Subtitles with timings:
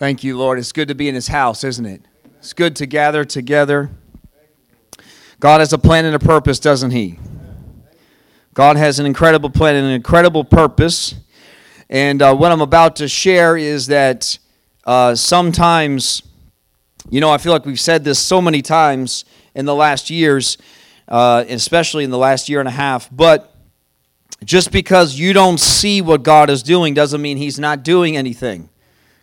[0.00, 0.58] Thank you, Lord.
[0.58, 2.00] It's good to be in His house, isn't it?
[2.38, 3.90] It's good to gather together.
[5.40, 7.18] God has a plan and a purpose, doesn't He?
[8.54, 11.16] God has an incredible plan and an incredible purpose.
[11.90, 14.38] And uh, what I'm about to share is that
[14.86, 16.22] uh, sometimes,
[17.10, 20.56] you know, I feel like we've said this so many times in the last years,
[21.08, 23.54] uh, especially in the last year and a half, but
[24.44, 28.69] just because you don't see what God is doing doesn't mean He's not doing anything.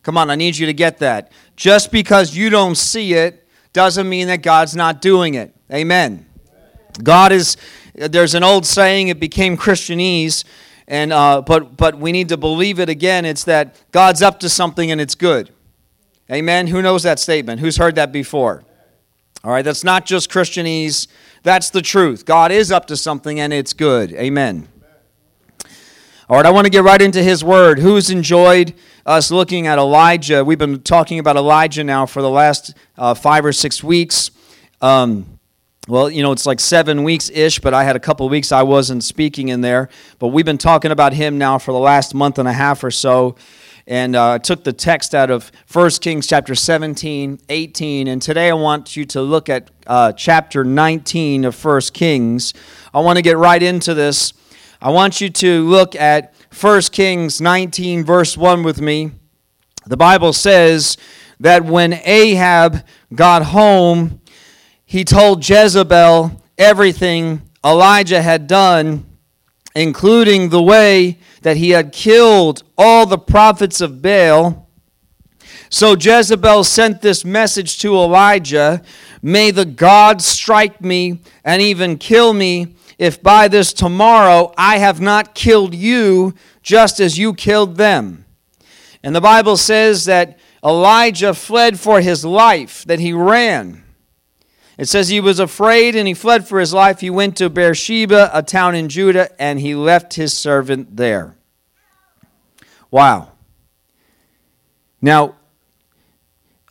[0.08, 1.34] Come on, I need you to get that.
[1.58, 5.54] Just because you don't see it doesn't mean that God's not doing it.
[5.70, 6.26] Amen.
[7.04, 7.58] God is,
[7.94, 10.46] there's an old saying, it became Christianese,
[10.88, 13.26] and, uh, but, but we need to believe it again.
[13.26, 15.52] It's that God's up to something and it's good.
[16.32, 16.68] Amen.
[16.68, 17.60] Who knows that statement?
[17.60, 18.64] Who's heard that before?
[19.44, 21.08] All right, that's not just Christianese,
[21.44, 22.24] that's the truth.
[22.24, 24.14] God is up to something and it's good.
[24.14, 24.70] Amen.
[26.30, 27.80] All right, I want to get right into his word.
[27.80, 28.74] Who's enjoyed
[29.06, 30.44] us looking at Elijah?
[30.44, 34.32] We've been talking about Elijah now for the last uh, five or six weeks.
[34.82, 35.40] Um,
[35.88, 38.64] well, you know, it's like seven weeks ish, but I had a couple weeks I
[38.64, 39.88] wasn't speaking in there.
[40.20, 42.92] But we've been talking about him now for the last month and a half or
[42.92, 43.38] so.
[43.88, 48.08] And uh, I took the text out of 1 Kings chapter 17, 18.
[48.10, 52.54] And today I want you to look at uh, chapter 19 of 1 Kings.
[52.94, 54.34] I want to get right into this
[54.80, 59.12] I want you to look at 1 Kings 19, verse 1 with me.
[59.88, 60.98] The Bible says
[61.40, 64.22] that when Ahab got home,
[64.86, 69.06] he told Jezebel everything Elijah had done,
[69.76, 74.70] including the way that he had killed all the prophets of Baal.
[75.70, 78.84] So Jezebel sent this message to Elijah
[79.22, 85.00] May the gods strike me and even kill me if by this tomorrow I have
[85.00, 88.26] not killed you just as you killed them.
[89.04, 93.84] And the Bible says that Elijah fled for his life, that he ran.
[94.78, 97.00] It says he was afraid and he fled for his life.
[97.00, 101.36] He went to Beersheba, a town in Judah, and he left his servant there.
[102.92, 103.32] Wow.
[105.02, 105.36] Now,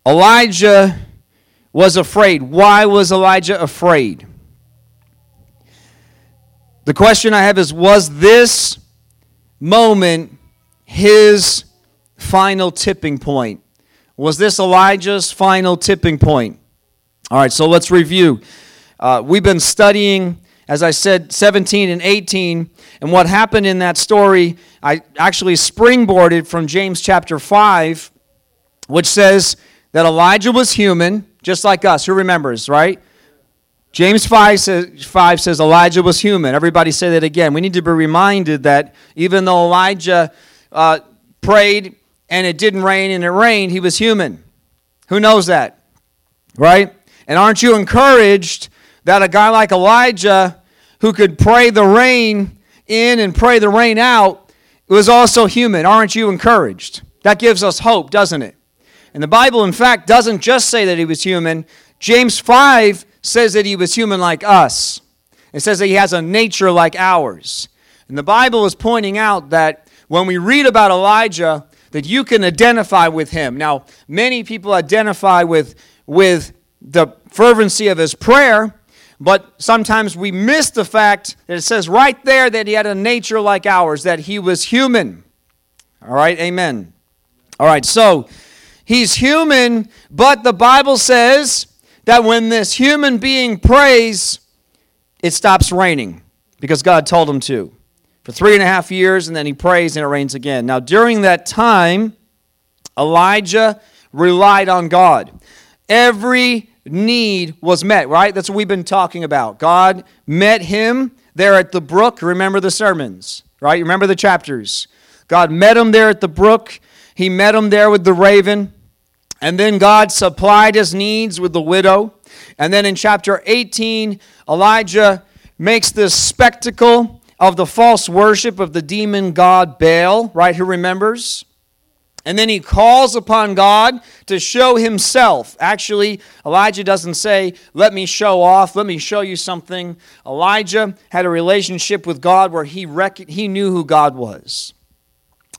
[0.07, 0.99] Elijah
[1.73, 2.43] was afraid.
[2.43, 4.27] Why was Elijah afraid?
[6.87, 8.79] The question I have is Was this
[9.59, 10.39] moment
[10.85, 11.65] his
[12.17, 13.61] final tipping point?
[14.17, 16.61] Was this Elijah's final tipping point?
[17.29, 18.41] All right, so let's review.
[19.01, 20.39] Uh, we've been studying,
[20.69, 22.71] as I said, 17 and 18,
[23.01, 28.13] and what happened in that story, I actually springboarded from James chapter 5,
[28.87, 29.57] which says
[29.91, 32.07] that Elijah was human, just like us.
[32.07, 33.03] Who remembers, right?
[33.97, 36.55] James 5 says, 5 says Elijah was human.
[36.55, 37.55] Everybody say that again.
[37.55, 40.33] We need to be reminded that even though Elijah
[40.71, 40.99] uh,
[41.41, 41.97] prayed
[42.29, 44.45] and it didn't rain and it rained, he was human.
[45.09, 45.83] Who knows that?
[46.59, 46.93] Right?
[47.27, 48.69] And aren't you encouraged
[49.05, 50.61] that a guy like Elijah,
[51.01, 54.53] who could pray the rain in and pray the rain out,
[54.89, 55.87] was also human?
[55.87, 57.01] Aren't you encouraged?
[57.23, 58.57] That gives us hope, doesn't it?
[59.15, 61.65] And the Bible, in fact, doesn't just say that he was human.
[61.99, 65.01] James 5 says that he was human like us.
[65.53, 67.69] It says that he has a nature like ours.
[68.09, 72.45] And the Bible is pointing out that when we read about Elijah, that you can
[72.45, 73.57] identify with him.
[73.57, 75.75] Now, many people identify with,
[76.07, 78.75] with the fervency of his prayer,
[79.19, 82.95] but sometimes we miss the fact that it says right there that he had a
[82.95, 85.25] nature like ours, that he was human.
[86.03, 86.93] All right, amen.
[87.59, 88.29] All right, so
[88.85, 91.67] he's human, but the Bible says
[92.07, 94.41] that when this human being prays,
[95.23, 96.23] it stops raining
[96.61, 97.73] because God told him to.
[98.25, 100.67] For three and a half years, and then he prays and it rains again.
[100.67, 102.17] Now, during that time,
[102.99, 103.81] Elijah
[104.13, 105.31] relied on God.
[105.89, 108.35] Every need was met, right?
[108.35, 109.59] That's what we've been talking about.
[109.59, 112.23] God met him there at the brook.
[112.23, 113.81] Remember the sermons, right?
[113.81, 114.89] Remember the chapters.
[115.29, 116.81] God met him there at the brook.
[117.15, 118.73] He met him there with the raven.
[119.41, 122.15] And then God supplied his needs with the widow.
[122.59, 125.25] And then in chapter 18, Elijah
[125.59, 130.57] makes this spectacle of the false worship of the demon god Baal, right?
[130.57, 131.45] Who remembers?
[132.25, 135.57] And then he calls upon God to show himself.
[135.61, 139.97] Actually, Elijah doesn't say, Let me show off, let me show you something.
[140.27, 144.75] Elijah had a relationship with God where he, rec- he knew who God was.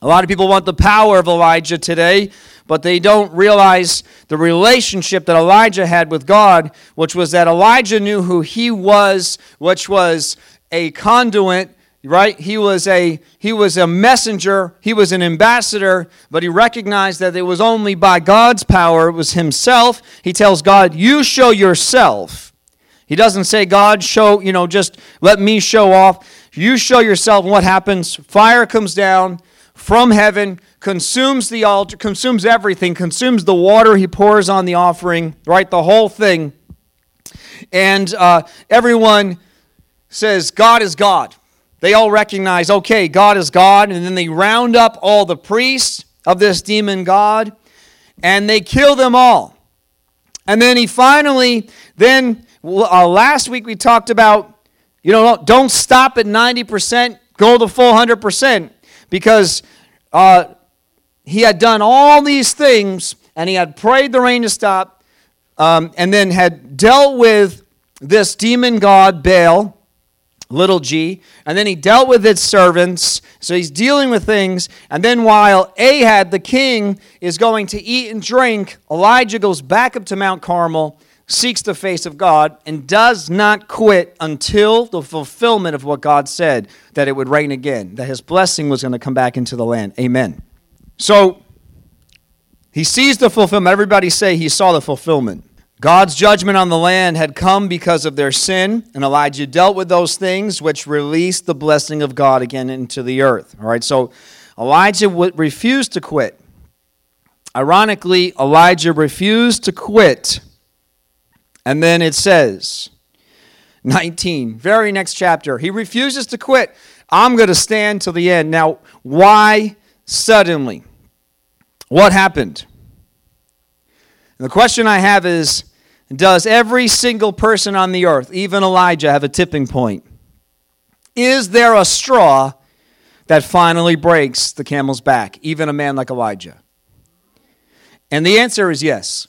[0.01, 2.31] A lot of people want the power of Elijah today,
[2.67, 7.99] but they don't realize the relationship that Elijah had with God, which was that Elijah
[7.99, 10.37] knew who he was, which was
[10.71, 11.73] a conduit
[12.07, 12.39] right?
[12.39, 14.75] He was a he was a messenger.
[14.81, 19.09] He was an ambassador but he recognized that it was only by god's power.
[19.09, 20.01] It was himself.
[20.23, 22.53] He tells god you show yourself.
[23.05, 26.49] He doesn't say god show you know just let me show off.
[26.53, 28.15] You show yourself and what happens?
[28.15, 29.39] Fire comes down
[29.77, 35.35] from heaven consumes the altar consumes everything consumes the water he pours on the offering
[35.45, 35.69] right?
[35.69, 36.53] The whole thing.
[37.71, 39.39] And uh, everyone
[40.09, 41.35] says god is god.
[41.79, 46.05] They all recognize, okay, God is God, and then they round up all the priests
[46.25, 47.55] of this demon God
[48.23, 49.55] and they kill them all.
[50.47, 54.65] And then he finally, then uh, last week we talked about,
[55.03, 58.71] you know, don't stop at 90%, go the full 100%,
[59.09, 59.63] because
[60.13, 60.45] uh,
[61.23, 65.03] he had done all these things and he had prayed the rain to stop
[65.57, 67.63] um, and then had dealt with
[67.99, 69.77] this demon god, Baal
[70.49, 71.21] little g.
[71.45, 73.21] And then he dealt with its servants.
[73.39, 74.69] So he's dealing with things.
[74.89, 79.95] And then while Ahab, the king, is going to eat and drink, Elijah goes back
[79.95, 85.01] up to Mount Carmel, seeks the face of God, and does not quit until the
[85.01, 88.93] fulfillment of what God said that it would rain again, that his blessing was going
[88.93, 89.93] to come back into the land.
[89.99, 90.41] Amen.
[90.97, 91.43] So
[92.71, 93.71] he sees the fulfillment.
[93.71, 95.43] Everybody say he saw the fulfillment.
[95.79, 99.89] God's judgment on the land had come because of their sin, and Elijah dealt with
[99.89, 103.55] those things, which released the blessing of God again into the earth.
[103.61, 104.11] All right, so
[104.57, 106.39] Elijah refused to quit.
[107.55, 110.39] Ironically, Elijah refused to quit.
[111.67, 112.91] And then it says,
[113.83, 116.73] 19, very next chapter, he refuses to quit.
[117.09, 118.49] I'm going to stand till the end.
[118.49, 119.75] Now, why
[120.05, 120.85] suddenly?
[121.89, 122.65] What happened?
[124.37, 125.65] And the question I have is
[126.07, 130.05] Does every single person on the earth, even Elijah, have a tipping point?
[131.17, 132.53] Is there a straw
[133.25, 136.63] that finally breaks the camel's back, even a man like Elijah?
[138.09, 139.27] And the answer is yes.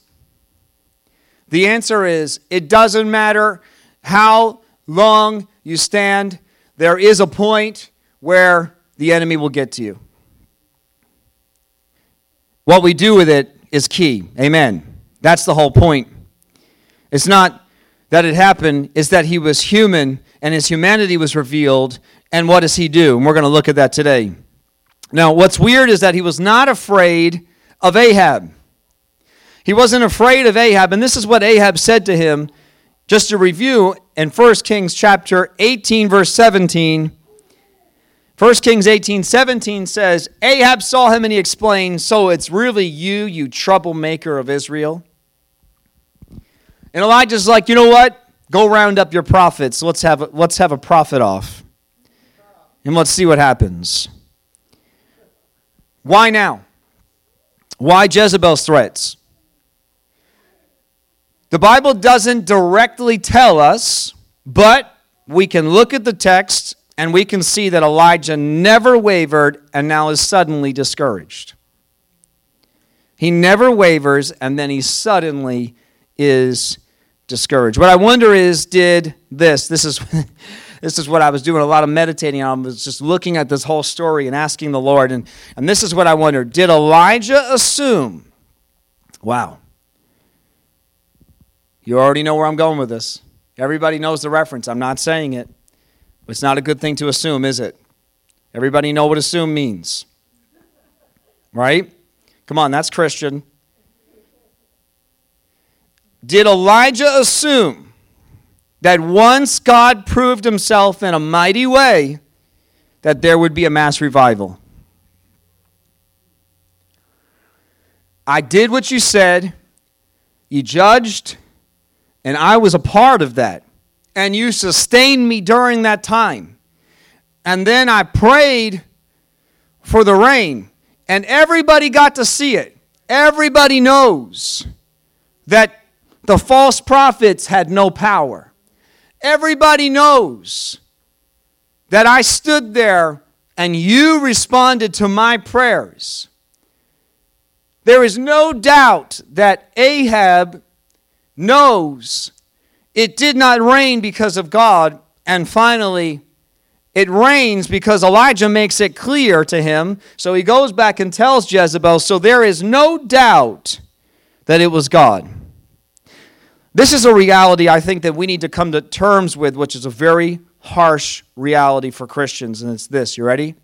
[1.50, 3.60] The answer is it doesn't matter
[4.02, 6.38] how long you stand,
[6.76, 7.90] there is a point
[8.20, 9.98] where the enemy will get to you.
[12.64, 14.28] What we do with it is key.
[14.38, 15.00] Amen.
[15.20, 16.08] That's the whole point.
[17.10, 17.66] It's not
[18.10, 21.98] that it happened, it's that he was human and his humanity was revealed.
[22.32, 23.16] And what does he do?
[23.16, 24.32] And we're going to look at that today.
[25.12, 27.46] Now, what's weird is that he was not afraid
[27.80, 28.50] of Ahab.
[29.69, 32.49] He wasn't afraid of Ahab, and this is what Ahab said to him.
[33.06, 37.12] Just to review in 1 Kings chapter 18 verse 17,
[38.38, 43.26] 1 Kings 18 17 says, Ahab saw him and he explained, So it's really you,
[43.26, 45.05] you troublemaker of Israel?
[46.31, 48.26] And Elijah's like, You know what?
[48.50, 49.82] Go round up your prophets.
[49.82, 51.62] Let's have a, let's have a prophet off.
[52.87, 54.09] And let's see what happens.
[56.05, 56.65] Why now?
[57.76, 59.18] Why Jezebel's threats?
[61.50, 64.12] The Bible doesn't directly tell us,
[64.44, 64.94] but
[65.26, 69.88] we can look at the text and we can see that Elijah never wavered and
[69.88, 71.54] now is suddenly discouraged.
[73.16, 75.74] He never wavers and then he suddenly
[76.16, 76.78] is
[77.26, 77.78] discouraged.
[77.78, 79.98] What I wonder is did this this is
[80.82, 82.60] this is what I was doing a lot of meditating on.
[82.60, 85.82] I was just looking at this whole story and asking the Lord and and this
[85.82, 86.44] is what I wonder.
[86.44, 88.26] Did Elijah assume
[89.22, 89.58] Wow.
[91.88, 93.22] You already know where I'm going with this.
[93.56, 94.68] Everybody knows the reference.
[94.68, 95.48] I'm not saying it.
[96.28, 97.80] It's not a good thing to assume, is it?
[98.52, 100.04] Everybody know what assume means.
[101.50, 101.90] Right?
[102.44, 103.42] Come on, that's Christian.
[106.26, 107.94] Did Elijah assume
[108.82, 112.18] that once God proved himself in a mighty way,
[113.00, 114.60] that there would be a mass revival?
[118.26, 119.54] I did what you said,
[120.50, 121.38] you judged,
[122.25, 123.65] and I was a part of that
[124.19, 126.58] and you sustained me during that time.
[127.44, 128.82] And then I prayed
[129.81, 130.70] for the rain,
[131.06, 132.77] and everybody got to see it.
[133.08, 134.67] Everybody knows
[135.46, 135.84] that
[136.25, 138.53] the false prophets had no power.
[139.20, 140.81] Everybody knows
[141.91, 143.22] that I stood there
[143.56, 146.27] and you responded to my prayers.
[147.84, 150.63] There is no doubt that Ahab
[151.38, 152.32] knows
[152.94, 154.98] it did not rain because of God.
[155.24, 156.22] And finally,
[156.94, 160.00] it rains because Elijah makes it clear to him.
[160.16, 163.80] So he goes back and tells Jezebel, so there is no doubt
[164.46, 165.28] that it was God.
[166.74, 169.76] This is a reality I think that we need to come to terms with, which
[169.76, 173.16] is a very harsh reality for Christians, and it's this.
[173.16, 173.54] You ready?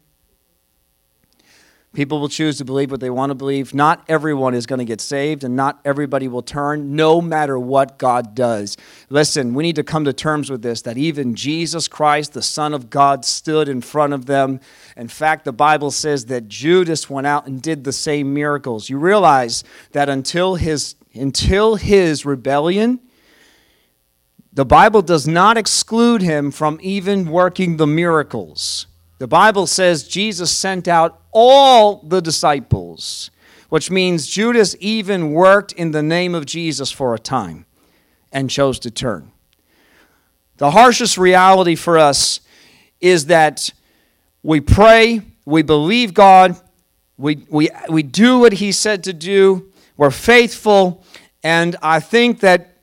[1.95, 3.73] People will choose to believe what they want to believe.
[3.73, 7.99] Not everyone is going to get saved, and not everybody will turn, no matter what
[7.99, 8.77] God does.
[9.09, 12.75] Listen, we need to come to terms with this that even Jesus Christ, the Son
[12.75, 14.59] of God, stood in front of them.
[14.97, 18.91] In fact, the Bible says that Judas went out and did the same miracles.
[18.91, 22.99] You realize that until his, until his rebellion,
[24.53, 28.87] the Bible does not exclude him from even working the miracles.
[29.25, 33.31] The Bible says Jesus sent out all the disciples,
[33.71, 37.65] which means Judas even worked in the name of Jesus for a time
[38.33, 39.33] and chose to turn.
[40.59, 42.41] The harshest reality for us
[43.01, 43.71] is that
[44.43, 46.61] we pray, we believe God,
[47.17, 51.03] we, we, we do what He said to do, we're faithful,
[51.43, 52.77] and I think that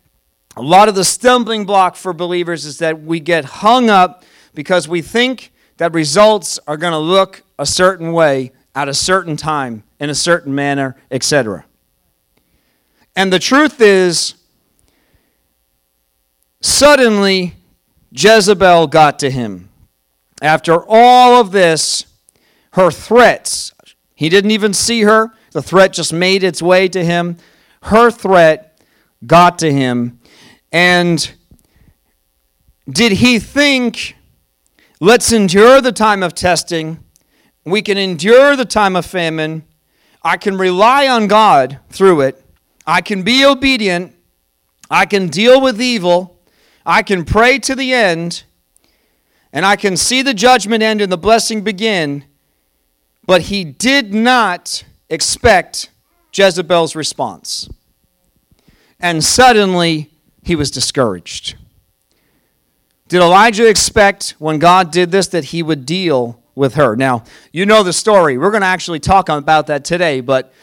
[0.57, 4.23] a lot of the stumbling block for believers is that we get hung up
[4.55, 5.50] because we think
[5.81, 10.13] that results are going to look a certain way at a certain time in a
[10.13, 11.65] certain manner, etc.
[13.15, 14.35] And the truth is,
[16.61, 17.55] suddenly
[18.11, 19.69] Jezebel got to him.
[20.39, 22.05] After all of this,
[22.73, 23.73] her threats,
[24.13, 27.37] he didn't even see her, the threat just made its way to him.
[27.81, 28.79] Her threat
[29.25, 30.19] got to him.
[30.71, 31.31] And
[32.87, 34.15] did he think
[35.03, 37.03] Let's endure the time of testing.
[37.65, 39.63] We can endure the time of famine.
[40.21, 42.45] I can rely on God through it.
[42.85, 44.15] I can be obedient.
[44.91, 46.39] I can deal with evil.
[46.85, 48.43] I can pray to the end.
[49.51, 52.23] And I can see the judgment end and the blessing begin.
[53.25, 55.89] But he did not expect
[56.31, 57.67] Jezebel's response.
[58.99, 60.11] And suddenly
[60.43, 61.55] he was discouraged.
[63.11, 66.95] Did Elijah expect when God did this that he would deal with her?
[66.95, 68.37] Now, you know the story.
[68.37, 70.53] We're going to actually talk about that today, but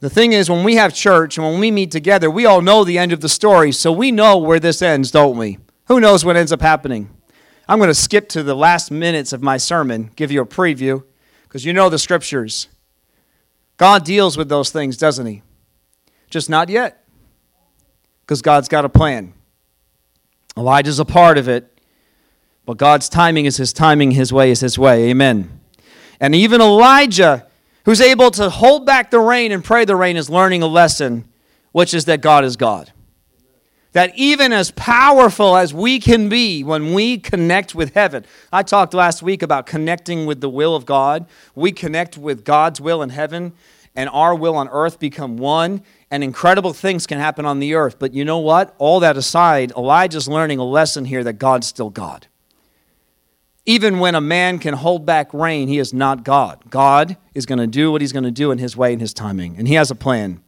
[0.00, 2.84] the thing is, when we have church and when we meet together, we all know
[2.84, 5.58] the end of the story, so we know where this ends, don't we?
[5.88, 7.10] Who knows what ends up happening?
[7.68, 11.04] I'm going to skip to the last minutes of my sermon, give you a preview,
[11.42, 12.68] because you know the scriptures.
[13.76, 15.42] God deals with those things, doesn't He?
[16.30, 17.04] Just not yet,
[18.22, 19.34] because God's got a plan.
[20.56, 21.78] Elijah's a part of it,
[22.64, 25.10] but God's timing is his timing, his way is his way.
[25.10, 25.60] Amen.
[26.20, 27.46] And even Elijah,
[27.84, 31.26] who's able to hold back the rain and pray the rain, is learning a lesson,
[31.72, 32.92] which is that God is God.
[33.92, 38.94] That even as powerful as we can be when we connect with heaven, I talked
[38.94, 41.26] last week about connecting with the will of God.
[41.54, 43.52] We connect with God's will in heaven,
[43.94, 45.82] and our will on earth become one
[46.12, 47.98] and incredible things can happen on the earth.
[47.98, 48.74] But you know what?
[48.76, 52.26] All that aside, Elijah's learning a lesson here that God's still God.
[53.64, 56.68] Even when a man can hold back rain, he is not God.
[56.68, 59.14] God is going to do what he's going to do in his way and his
[59.14, 60.42] timing, and he has a plan.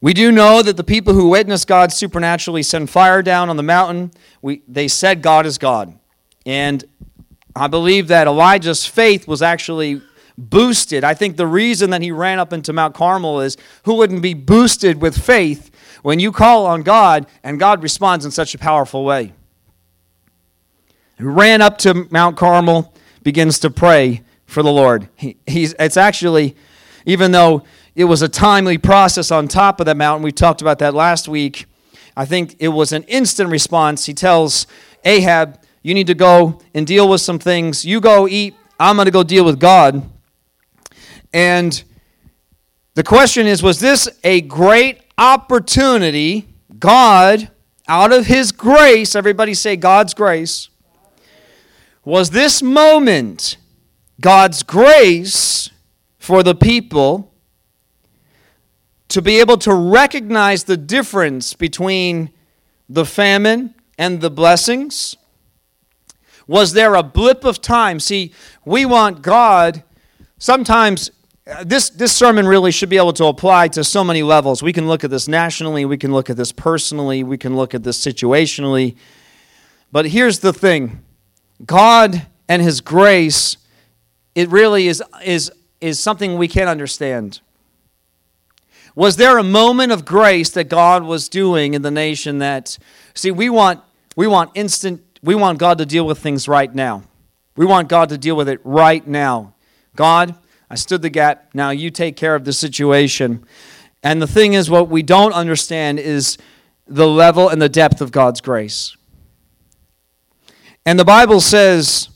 [0.00, 3.62] We do know that the people who witnessed God supernaturally send fire down on the
[3.62, 4.12] mountain.
[4.40, 5.98] We, they said God is God.
[6.46, 6.82] And
[7.54, 10.00] I believe that Elijah's faith was actually
[10.48, 11.04] boosted.
[11.04, 14.34] I think the reason that he ran up into Mount Carmel is who wouldn't be
[14.34, 15.70] boosted with faith
[16.02, 19.32] when you call on God and God responds in such a powerful way?
[21.18, 25.08] He ran up to Mount Carmel, begins to pray for the Lord.
[25.16, 26.56] He, he's, it's actually,
[27.04, 27.62] even though
[27.94, 31.28] it was a timely process on top of that mountain, we talked about that last
[31.28, 31.66] week.
[32.16, 34.06] I think it was an instant response.
[34.06, 34.66] He tells
[35.04, 37.84] Ahab, You need to go and deal with some things.
[37.84, 38.54] You go eat.
[38.78, 40.08] I'm going to go deal with God.
[41.32, 41.82] And
[42.94, 46.48] the question is was this a great opportunity?
[46.78, 47.50] God,
[47.86, 50.68] out of His grace, everybody say God's grace,
[52.04, 53.56] was this moment
[54.20, 55.70] God's grace
[56.18, 57.32] for the people
[59.08, 62.30] to be able to recognize the difference between
[62.88, 65.16] the famine and the blessings?
[66.46, 68.00] Was there a blip of time?
[68.00, 68.32] See,
[68.64, 69.84] we want God
[70.38, 71.10] sometimes
[71.64, 74.62] this, this sermon really should be able to apply to so many levels.
[74.62, 77.74] We can look at this nationally, we can look at this personally, we can look
[77.74, 78.96] at this situationally.
[79.92, 81.04] But here's the thing
[81.64, 83.56] God and His grace,
[84.34, 87.40] it really is, is, is something we can't understand.
[88.94, 92.76] Was there a moment of grace that God was doing in the nation that,
[93.14, 93.80] see, we want,
[94.16, 97.04] we want instant, we want God to deal with things right now.
[97.56, 99.54] We want God to deal with it right now.
[99.94, 100.34] God,
[100.70, 101.50] I stood the gap.
[101.52, 103.44] Now you take care of the situation.
[104.04, 106.38] And the thing is, what we don't understand is
[106.86, 108.96] the level and the depth of God's grace.
[110.86, 112.08] And the Bible says,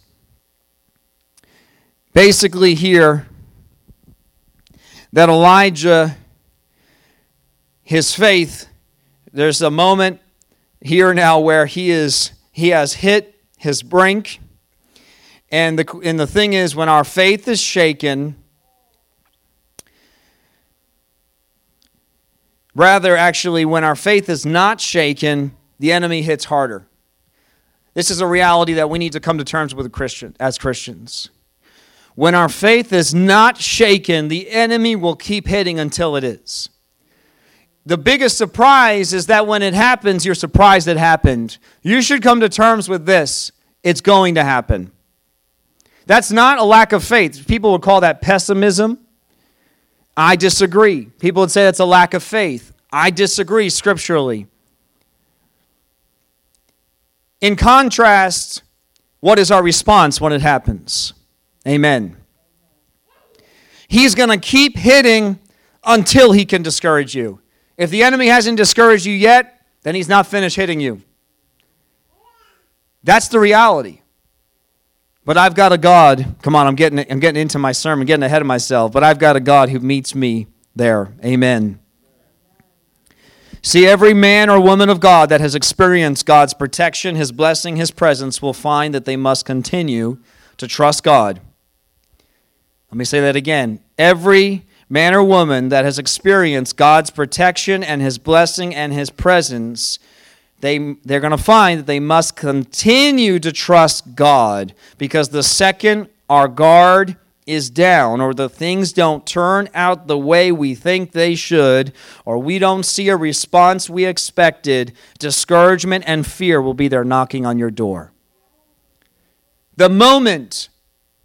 [2.13, 3.27] basically, here,
[5.13, 6.17] that Elijah,
[7.83, 8.69] his faith,
[9.33, 10.21] there's a moment
[10.81, 14.39] here now where he is he has hit his brink.
[15.51, 18.37] And the, and the thing is, when our faith is shaken,
[22.75, 26.87] rather, actually, when our faith is not shaken, the enemy hits harder.
[27.95, 31.31] This is a reality that we need to come to terms with Christian, as Christians.
[32.17, 36.69] When our faith is not shaken, the enemy will keep hitting until it is.
[37.87, 41.59] The biggest surprise is that when it happens, you're surprised it happened.
[41.83, 43.53] You should come to terms with this
[43.83, 44.91] it's going to happen.
[46.07, 47.47] That's not a lack of faith.
[47.47, 48.99] People would call that pessimism.
[50.17, 51.07] I disagree.
[51.07, 52.73] People would say that's a lack of faith.
[52.93, 54.47] I disagree scripturally.
[57.41, 58.63] In contrast,
[59.21, 61.13] what is our response when it happens?
[61.67, 62.17] Amen.
[63.89, 65.39] He's going to keep hitting
[65.85, 67.41] until he can discourage you.
[67.77, 71.03] If the enemy hasn't discouraged you yet, then he's not finished hitting you.
[73.03, 74.01] That's the reality.
[75.25, 76.37] But I've got a God.
[76.43, 78.93] Come on, I'm getting I'm getting into my sermon, getting ahead of myself.
[78.93, 81.13] But I've got a God who meets me there.
[81.25, 81.81] Amen.
[83.63, 87.91] See, every man or woman of God that has experienced God's protection, His blessing, His
[87.91, 90.19] presence will find that they must continue
[90.59, 91.41] to trust God.
[92.91, 93.81] Let me say that again.
[93.97, 99.99] Every man or woman that has experienced God's protection and His blessing and His presence,
[100.65, 106.09] they, they're going to find that they must continue to trust God because the second
[106.31, 111.35] our guard is down or the things don't turn out the way we think they
[111.35, 111.93] should
[112.25, 117.45] or we don't see a response we expected, discouragement and fear will be there knocking
[117.45, 118.13] on your door.
[119.77, 120.71] The moment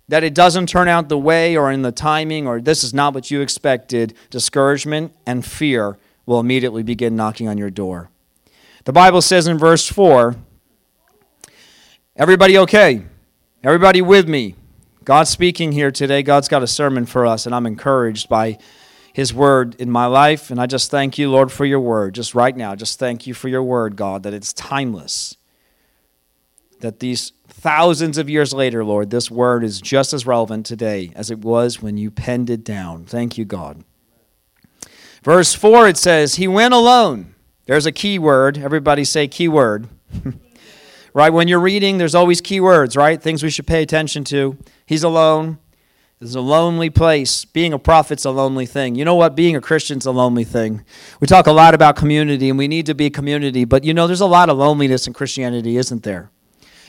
[0.09, 3.13] that it doesn't turn out the way or in the timing or this is not
[3.13, 8.09] what you expected, discouragement and fear will immediately begin knocking on your door.
[8.85, 10.35] The Bible says in verse 4
[12.15, 13.05] Everybody okay?
[13.63, 14.55] Everybody with me?
[15.05, 16.21] God's speaking here today.
[16.21, 18.57] God's got a sermon for us, and I'm encouraged by
[19.13, 20.51] His word in my life.
[20.51, 22.15] And I just thank you, Lord, for your word.
[22.15, 25.37] Just right now, just thank you for your word, God, that it's timeless.
[26.81, 31.31] That these thousands of years later, Lord, this word is just as relevant today as
[31.31, 33.05] it was when you penned it down.
[33.05, 33.83] Thank you, God.
[35.23, 37.35] Verse 4, it says, He went alone.
[37.69, 38.57] There's a key word.
[38.57, 39.87] Everybody say key word.
[41.13, 41.31] right?
[41.31, 43.21] When you're reading, there's always key words, right?
[43.21, 44.57] Things we should pay attention to.
[44.87, 45.59] He's alone.
[46.17, 47.45] This is a lonely place.
[47.45, 48.95] Being a prophet's a lonely thing.
[48.95, 49.35] You know what?
[49.35, 50.83] Being a Christian's a lonely thing.
[51.19, 53.93] We talk a lot about community, and we need to be a community, but you
[53.93, 56.31] know, there's a lot of loneliness in Christianity, isn't there?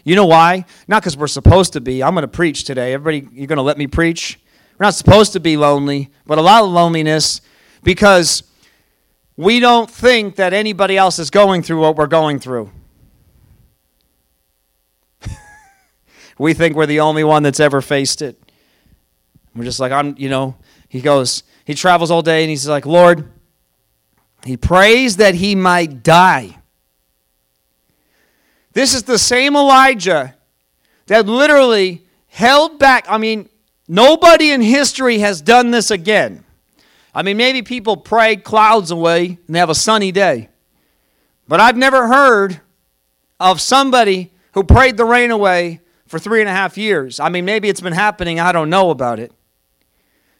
[0.02, 0.64] You know why?
[0.88, 2.02] Not because we're supposed to be.
[2.02, 2.94] I'm going to preach today.
[2.94, 4.40] Everybody, you're going to let me preach?
[4.78, 7.42] We're not supposed to be lonely, but a lot of loneliness
[7.82, 8.44] because
[9.40, 12.70] we don't think that anybody else is going through what we're going through.
[16.38, 18.38] we think we're the only one that's ever faced it.
[19.56, 20.56] We're just like, I'm, you know,
[20.90, 23.32] he goes, he travels all day and he's like, Lord,
[24.44, 26.58] he prays that he might die.
[28.74, 30.36] This is the same Elijah
[31.06, 33.06] that literally held back.
[33.08, 33.48] I mean,
[33.88, 36.44] nobody in history has done this again.
[37.14, 40.48] I mean, maybe people pray clouds away and they have a sunny day.
[41.48, 42.60] But I've never heard
[43.40, 47.18] of somebody who prayed the rain away for three and a half years.
[47.18, 49.32] I mean, maybe it's been happening, I don't know about it.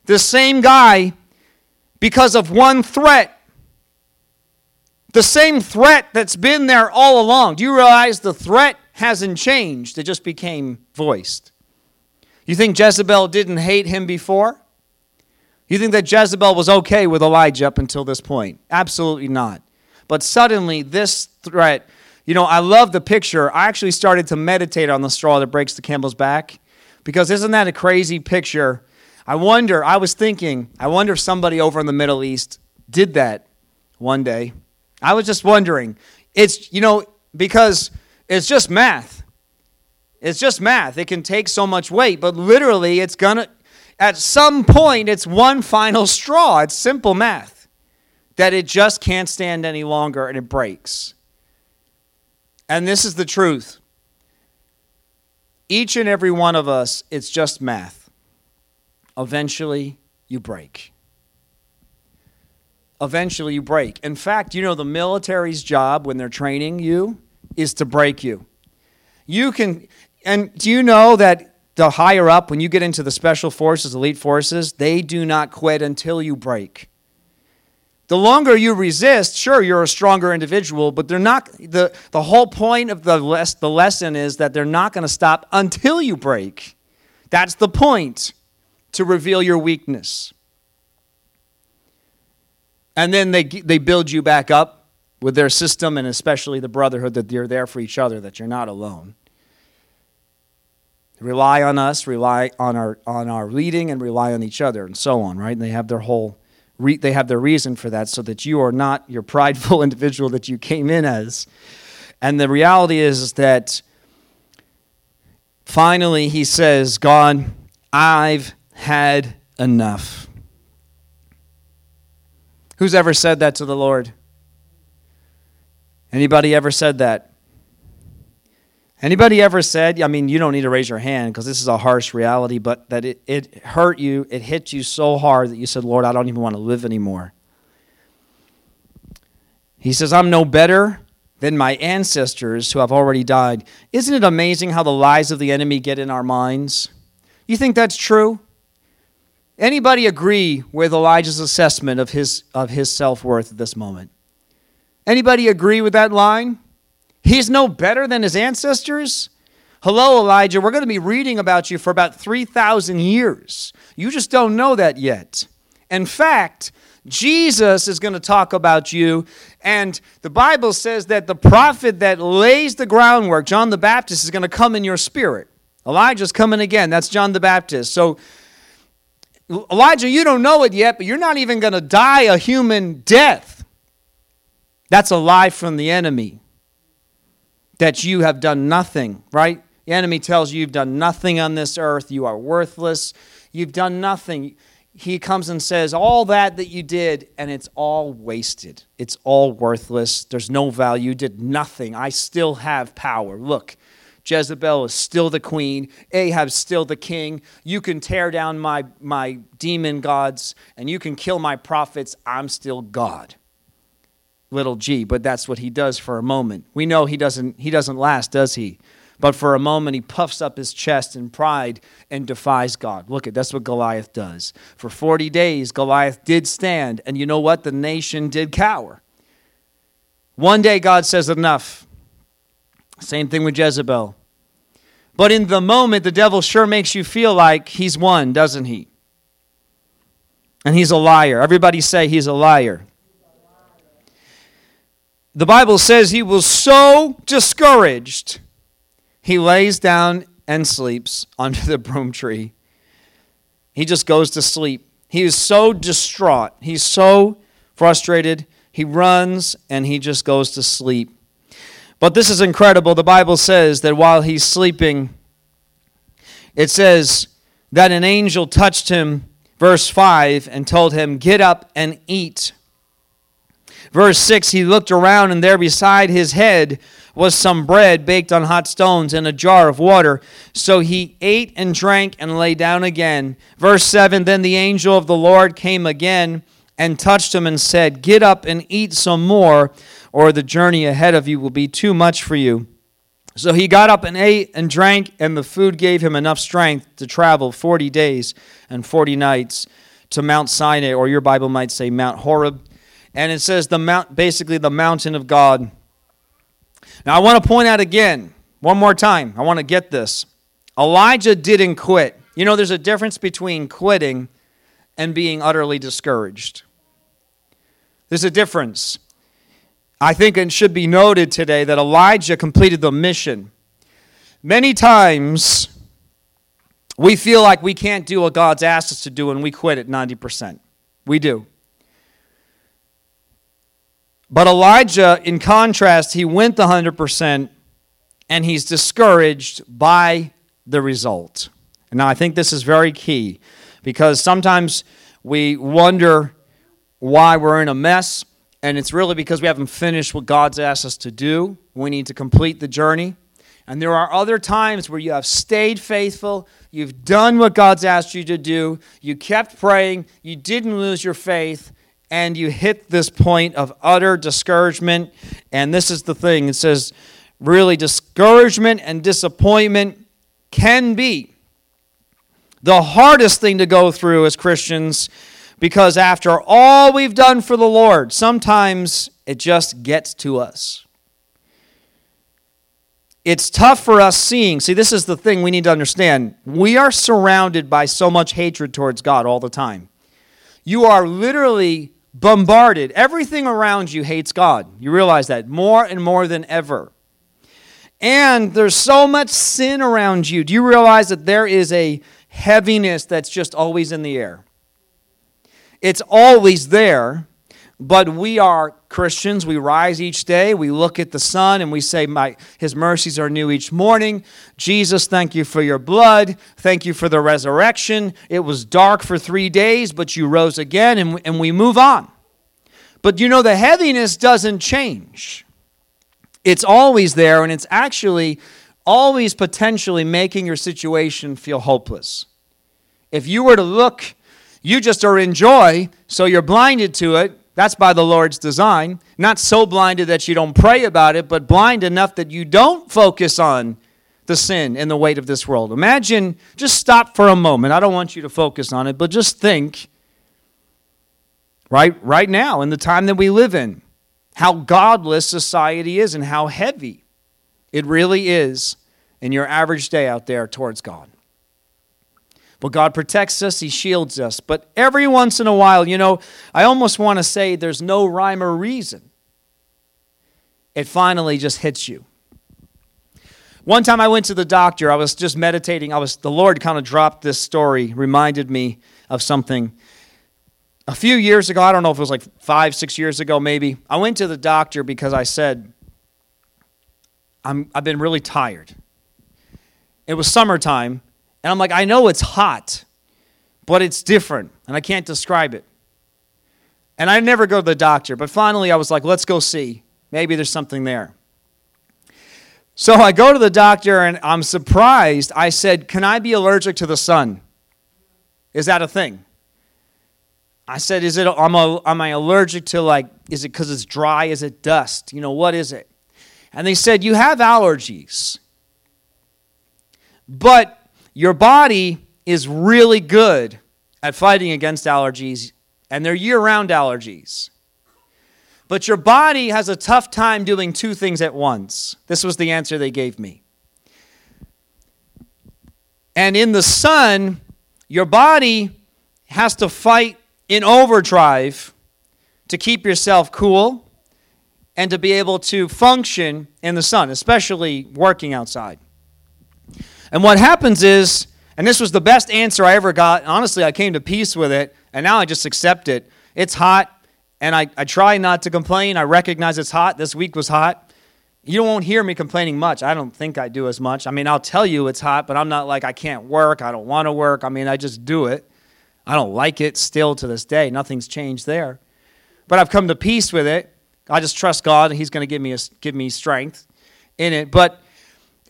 [0.04, 1.12] The same guy,
[1.98, 3.37] because of one threat,
[5.12, 7.56] the same threat that's been there all along.
[7.56, 9.98] Do you realize the threat hasn't changed?
[9.98, 11.52] It just became voiced.
[12.46, 14.61] You think Jezebel didn't hate him before?
[15.70, 18.61] You think that Jezebel was okay with Elijah up until this point?
[18.70, 19.62] Absolutely not.
[20.09, 21.88] But suddenly, this threat,
[22.26, 23.54] you know, I love the picture.
[23.54, 26.59] I actually started to meditate on the straw that breaks the camel's back
[27.04, 28.85] because isn't that a crazy picture?
[29.28, 32.59] I wonder, I was thinking, I wonder if somebody over in the Middle East
[32.90, 33.46] did that
[33.98, 34.52] one day.
[35.00, 35.96] I was just wondering.
[36.35, 37.04] It's, you know,
[37.37, 37.92] because
[38.28, 39.22] it's just math.
[40.20, 40.98] It's just math.
[40.98, 43.48] It can take so much weight, but literally, it's going to,
[44.00, 46.60] at some point, it's one final straw.
[46.60, 47.68] It's simple math
[48.36, 51.14] that it just can't stand any longer and it breaks.
[52.68, 53.78] And this is the truth.
[55.68, 58.10] Each and every one of us, it's just math.
[59.16, 60.92] Eventually, you break.
[63.00, 63.98] eventually you break.
[64.02, 67.18] In fact, you know the military's job when they're training you
[67.56, 68.46] is to break you.
[69.26, 69.88] You can,
[70.24, 73.94] and do you know that the higher up, when you get into the special forces,
[73.94, 76.88] elite forces, they do not quit until you break.
[78.09, 82.48] The longer you resist, sure, you're a stronger individual, but they're not, the, the whole
[82.48, 86.16] point of the, les, the lesson is that they're not going to stop until you
[86.16, 86.76] break.
[87.30, 88.33] That's the point
[88.92, 90.35] to reveal your weakness.
[92.96, 94.88] And then they, they build you back up
[95.22, 98.48] with their system and especially the brotherhood that you're there for each other, that you're
[98.48, 99.14] not alone.
[101.20, 104.96] Rely on us, rely on our, on our leading, and rely on each other, and
[104.96, 105.52] so on, right?
[105.52, 106.38] And they have their whole
[106.80, 110.30] re- they have their reason for that so that you are not your prideful individual
[110.30, 111.46] that you came in as.
[112.20, 113.83] And the reality is, is that
[115.64, 117.46] finally he says, God,
[117.92, 120.26] I've had enough.
[122.78, 124.12] Who's ever said that to the Lord?
[126.12, 127.29] Anybody ever said that?
[129.02, 131.68] Anybody ever said, I mean, you don't need to raise your hand because this is
[131.68, 135.56] a harsh reality, but that it, it hurt you, it hit you so hard that
[135.56, 137.32] you said, Lord, I don't even want to live anymore.
[139.78, 141.00] He says, I'm no better
[141.38, 143.64] than my ancestors who have already died.
[143.90, 146.90] Isn't it amazing how the lies of the enemy get in our minds?
[147.46, 148.40] You think that's true?
[149.58, 154.10] Anybody agree with Elijah's assessment of his, of his self worth at this moment?
[155.06, 156.58] Anybody agree with that line?
[157.22, 159.30] He's no better than his ancestors?
[159.83, 160.61] Hello, Elijah.
[160.61, 163.72] We're going to be reading about you for about 3,000 years.
[163.96, 165.46] You just don't know that yet.
[165.90, 166.72] In fact,
[167.06, 169.24] Jesus is going to talk about you,
[169.62, 174.30] and the Bible says that the prophet that lays the groundwork, John the Baptist, is
[174.30, 175.48] going to come in your spirit.
[175.87, 176.90] Elijah's coming again.
[176.90, 177.94] That's John the Baptist.
[177.94, 178.18] So
[179.48, 183.00] Elijah, you don't know it yet, but you're not even going to die a human
[183.00, 183.64] death.
[184.90, 186.40] That's a lie from the enemy.
[187.80, 189.62] That you have done nothing, right?
[189.86, 192.12] The enemy tells you you've done nothing on this earth.
[192.12, 193.14] You are worthless.
[193.52, 194.56] You've done nothing.
[194.92, 198.84] He comes and says, All that that you did, and it's all wasted.
[198.98, 200.24] It's all worthless.
[200.26, 201.08] There's no value.
[201.08, 201.94] You did nothing.
[201.94, 203.38] I still have power.
[203.38, 203.76] Look,
[204.26, 205.88] Jezebel is still the queen.
[206.12, 207.40] Ahab's still the king.
[207.64, 212.14] You can tear down my, my demon gods and you can kill my prophets.
[212.26, 213.36] I'm still God.
[214.50, 216.64] Little g, but that's what he does for a moment.
[216.74, 218.78] We know he doesn't, he doesn't last, does he?
[219.20, 223.10] But for a moment, he puffs up his chest in pride and defies God.
[223.10, 224.54] Look at that's what Goliath does.
[224.76, 227.62] For 40 days, Goliath did stand, and you know what?
[227.62, 229.02] The nation did cower.
[230.36, 231.86] One day, God says, Enough.
[232.98, 234.16] Same thing with Jezebel.
[235.16, 238.88] But in the moment, the devil sure makes you feel like he's won, doesn't he?
[240.64, 241.42] And he's a liar.
[241.42, 242.86] Everybody say he's a liar.
[245.34, 248.40] The Bible says he was so discouraged,
[249.22, 252.52] he lays down and sleeps under the broom tree.
[253.72, 254.86] He just goes to sleep.
[255.08, 256.52] He is so distraught.
[256.60, 257.38] He's so
[257.74, 258.46] frustrated.
[258.72, 261.16] He runs and he just goes to sleep.
[262.00, 262.94] But this is incredible.
[262.94, 265.10] The Bible says that while he's sleeping,
[266.54, 267.28] it says
[267.72, 269.24] that an angel touched him,
[269.58, 272.52] verse 5, and told him, Get up and eat.
[273.90, 276.79] Verse 6 He looked around, and there beside his head
[277.14, 280.20] was some bread baked on hot stones and a jar of water.
[280.53, 283.37] So he ate and drank and lay down again.
[283.59, 286.42] Verse 7 Then the angel of the Lord came again
[286.79, 289.72] and touched him and said, Get up and eat some more
[290.12, 292.66] or the journey ahead of you will be too much for you.
[293.37, 296.96] So he got up and ate and drank, and the food gave him enough strength
[296.96, 298.35] to travel 40 days
[298.68, 299.66] and 40 nights
[300.11, 302.61] to Mount Sinai, or your Bible might say Mount Horeb.
[303.14, 305.70] And it says the mount, basically the mountain of God.
[307.04, 310.26] Now I want to point out again, one more time, I want to get this.
[310.78, 312.18] Elijah didn't quit.
[312.34, 314.28] You know, there's a difference between quitting
[314.96, 316.62] and being utterly discouraged.
[318.08, 318.98] There's a difference.
[320.00, 323.50] I think it should be noted today that Elijah completed the mission.
[324.42, 325.68] Many times,
[326.96, 329.78] we feel like we can't do what God's asked us to do and we quit
[329.78, 330.58] at 90%.
[331.06, 331.46] We do.
[334.30, 337.48] But Elijah, in contrast, he went the 100%
[338.28, 340.32] and he's discouraged by
[340.66, 341.48] the result.
[341.92, 343.40] Now I think this is very key
[343.82, 344.84] because sometimes
[345.24, 346.34] we wonder
[347.00, 348.24] why we're in a mess
[348.62, 351.58] and it's really because we haven't finished what God's asked us to do.
[351.74, 353.16] We need to complete the journey.
[353.66, 358.14] And there are other times where you have stayed faithful, you've done what God's asked
[358.14, 361.72] you to do, you kept praying, you didn't lose your faith,
[362.10, 365.12] and you hit this point of utter discouragement.
[365.52, 366.92] And this is the thing it says,
[367.38, 370.06] really, discouragement and disappointment
[370.50, 371.34] can be
[372.62, 375.08] the hardest thing to go through as Christians
[375.58, 380.86] because after all we've done for the Lord, sometimes it just gets to us.
[383.24, 384.60] It's tough for us seeing.
[384.60, 386.34] See, this is the thing we need to understand.
[386.46, 389.90] We are surrounded by so much hatred towards God all the time.
[390.64, 392.90] You are literally bombarded.
[392.92, 394.66] Everything around you hates God.
[394.80, 396.92] You realize that more and more than ever.
[398.00, 400.42] And there's so much sin around you.
[400.42, 404.44] Do you realize that there is a heaviness that's just always in the air?
[405.80, 407.26] It's always there,
[407.80, 409.46] but we are Christians.
[409.46, 413.18] We rise each day, we look at the sun, and we say, My, His mercies
[413.18, 414.22] are new each morning.
[414.58, 416.36] Jesus, thank you for your blood.
[416.58, 418.12] Thank you for the resurrection.
[418.28, 422.10] It was dark for three days, but you rose again, and, and we move on.
[423.00, 425.46] But you know, the heaviness doesn't change.
[426.44, 428.40] It's always there, and it's actually
[428.84, 432.26] always potentially making your situation feel hopeless.
[433.10, 434.14] If you were to look,
[434.62, 437.39] you just are in joy, so you're blinded to it.
[437.54, 439.00] That's by the Lord's design.
[439.18, 442.90] Not so blinded that you don't pray about it, but blind enough that you don't
[442.90, 443.76] focus on
[444.26, 445.72] the sin and the weight of this world.
[445.72, 447.72] Imagine, just stop for a moment.
[447.72, 449.88] I don't want you to focus on it, but just think
[451.68, 453.82] right right now in the time that we live in
[454.34, 457.04] how godless society is and how heavy
[457.72, 458.76] it really is
[459.20, 461.10] in your average day out there towards God.
[462.60, 464.38] But God protects us, He shields us.
[464.38, 466.20] But every once in a while, you know,
[466.54, 469.10] I almost want to say there's no rhyme or reason.
[470.74, 472.04] It finally just hits you.
[473.64, 475.92] One time I went to the doctor, I was just meditating.
[475.92, 479.72] I was the Lord kind of dropped this story, reminded me of something
[480.90, 483.38] a few years ago, I don't know if it was like five, six years ago,
[483.38, 485.72] maybe, I went to the doctor because I said,
[487.44, 488.74] I'm, I've been really tired.
[490.08, 491.00] It was summertime,
[491.42, 492.85] and I'm like, I know it's hot,
[493.66, 495.64] but it's different, and I can't describe it.
[496.98, 499.83] And I never go to the doctor, but finally I was like, let's go see.
[500.11, 501.14] Maybe there's something there.
[502.74, 505.33] So I go to the doctor, and I'm surprised.
[505.37, 507.42] I said, Can I be allergic to the sun?
[508.53, 509.24] Is that a thing?
[510.70, 513.85] I said, is it, am I, am I allergic to like, is it because it's
[513.85, 514.26] dry?
[514.26, 515.12] Is it dust?
[515.12, 515.90] You know, what is it?
[516.53, 518.38] And they said, you have allergies.
[520.29, 520.79] But
[521.20, 523.59] your body is really good
[524.02, 525.52] at fighting against allergies,
[525.90, 527.50] and they're year round allergies.
[528.68, 531.96] But your body has a tough time doing two things at once.
[532.06, 533.42] This was the answer they gave me.
[536.16, 537.42] And in the sun,
[537.87, 538.80] your body
[539.26, 540.16] has to fight
[540.48, 541.74] in overdrive
[542.48, 543.92] to keep yourself cool
[544.74, 548.78] and to be able to function in the sun, especially working outside.
[550.12, 553.24] And what happens is, and this was the best answer I ever got.
[553.24, 556.10] Honestly, I came to peace with it, and now I just accept it.
[556.34, 556.90] It's hot,
[557.40, 558.96] and I, I try not to complain.
[558.96, 559.98] I recognize it's hot.
[559.98, 560.92] This week was hot.
[561.44, 562.82] You won't hear me complaining much.
[562.82, 564.06] I don't think I do as much.
[564.06, 566.60] I mean, I'll tell you it's hot, but I'm not like I can't work.
[566.60, 567.44] I don't want to work.
[567.44, 568.50] I mean, I just do it.
[569.06, 570.70] I don't like it still to this day.
[570.70, 571.80] Nothing's changed there.
[572.46, 573.74] But I've come to peace with it.
[574.08, 576.66] I just trust God, and He's going to give me, a, give me strength
[577.16, 577.50] in it.
[577.50, 577.80] But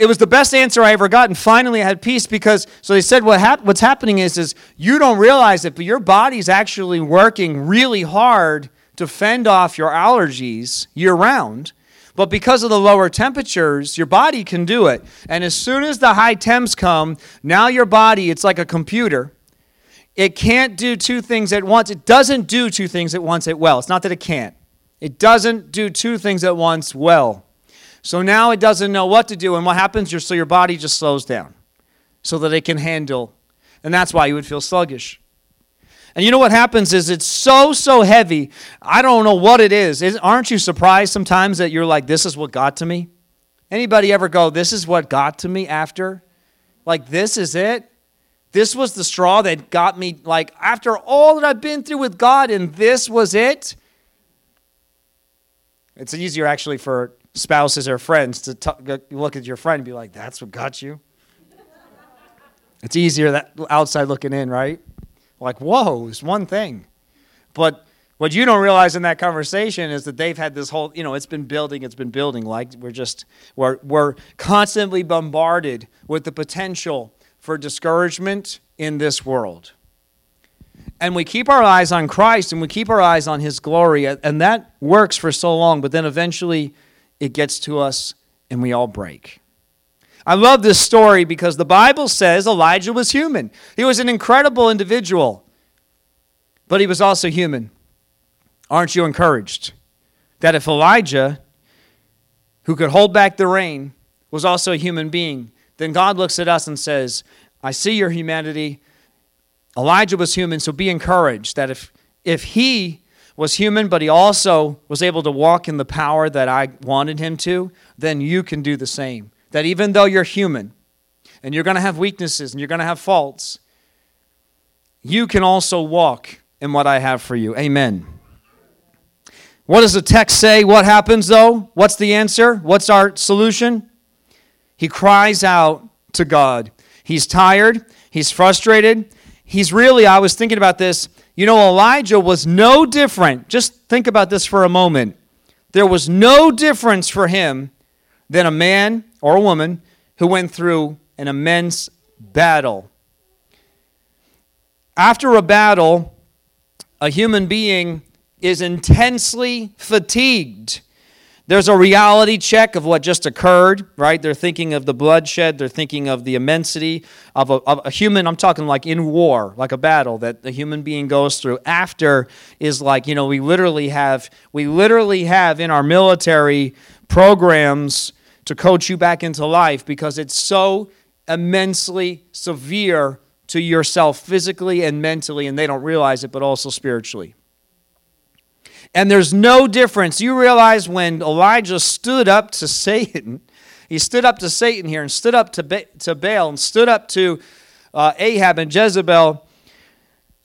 [0.01, 1.29] it was the best answer I ever got.
[1.29, 4.55] And finally, I had peace because, so they said, what hap- what's happening is, is
[4.77, 9.91] you don't realize it, but your body's actually working really hard to fend off your
[9.91, 11.73] allergies year round.
[12.17, 15.05] But because of the lower temperatures, your body can do it.
[15.29, 19.33] And as soon as the high temps come, now your body, it's like a computer
[20.17, 21.91] it can't do two things at once.
[21.91, 23.79] It doesn't do two things at once at well.
[23.79, 24.55] It's not that it can't.
[25.01, 27.47] It doesn't do two things at once well.
[28.03, 29.57] So now it doesn't know what to do.
[29.57, 30.11] And what happens?
[30.25, 31.55] so your body just slows down
[32.23, 33.35] so that it can handle.
[33.83, 35.21] And that's why you would feel sluggish.
[36.15, 38.51] And you know what happens is it's so, so heavy.
[38.83, 40.03] I don't know what it is.
[40.03, 40.17] is.
[40.17, 43.09] Aren't you surprised sometimes that you're like, this is what got to me?
[43.71, 46.25] Anybody ever go, this is what got to me after?
[46.85, 47.91] Like, this is it?
[48.53, 52.19] This was the straw that got me, like, after all that I've been through with
[52.19, 53.77] God, and this was it.
[55.95, 58.71] It's easier actually for spouses or friends to t-
[59.11, 61.01] look at your friend and be like, that's what got you.
[62.83, 64.81] It's easier that outside looking in, right?
[65.39, 66.87] Like, whoa, it's one thing.
[67.55, 67.87] But
[68.19, 71.15] what you don't realize in that conversation is that they've had this whole, you know,
[71.15, 72.45] it's been building, it's been building.
[72.45, 73.25] Like we're just,
[73.57, 79.73] we're, we're constantly bombarded with the potential for discouragement in this world.
[81.01, 84.07] and we keep our eyes on Christ and we keep our eyes on His glory,
[84.07, 86.75] and that works for so long, but then eventually
[87.21, 88.15] it gets to us
[88.51, 89.41] and we all break.
[90.27, 93.51] I love this story because the Bible says Elijah was human.
[93.77, 95.45] He was an incredible individual,
[96.69, 97.71] but he was also human.
[98.69, 99.73] Aren't you encouraged
[100.41, 101.41] that if Elijah,
[102.65, 103.93] who could hold back the rain,
[104.31, 107.25] was also a human being, then God looks at us and says,
[107.63, 108.81] I see your humanity.
[109.77, 111.93] Elijah was human, so be encouraged that if,
[112.25, 113.01] if he
[113.37, 117.19] was human, but he also was able to walk in the power that I wanted
[117.19, 119.31] him to, then you can do the same.
[119.51, 120.73] That even though you're human
[121.43, 123.59] and you're going to have weaknesses and you're going to have faults,
[125.03, 127.57] you can also walk in what I have for you.
[127.57, 128.07] Amen.
[129.67, 130.65] What does the text say?
[130.65, 131.71] What happens though?
[131.75, 132.57] What's the answer?
[132.57, 133.89] What's our solution?
[134.77, 136.73] He cries out to God.
[137.05, 139.15] He's tired, he's frustrated.
[139.45, 141.09] He's really, I was thinking about this.
[141.37, 143.49] You know, Elijah was no different.
[143.49, 145.17] Just think about this for a moment.
[145.73, 147.71] There was no difference for him
[148.29, 149.83] than a man or a woman
[150.17, 151.89] who went through an immense
[152.19, 152.91] battle.
[154.97, 156.15] After a battle,
[157.01, 158.03] a human being
[158.41, 160.81] is intensely fatigued.
[161.51, 164.23] There's a reality check of what just occurred, right?
[164.23, 165.59] They're thinking of the bloodshed.
[165.59, 168.29] They're thinking of the immensity of a, of a, human.
[168.29, 171.59] I'm talking like in war, like a battle that the human being goes through.
[171.67, 172.29] After
[172.61, 176.73] is like, you know, we literally have, we literally have in our military
[177.09, 178.13] programs
[178.45, 180.89] to coach you back into life because it's so
[181.27, 187.35] immensely severe to yourself physically and mentally, and they don't realize it, but also spiritually.
[188.95, 190.21] And there's no difference.
[190.21, 193.41] You realize when Elijah stood up to Satan,
[193.89, 196.89] he stood up to Satan here and stood up to, ba- to Baal and stood
[196.89, 197.41] up to
[197.95, 199.47] uh, Ahab and Jezebel,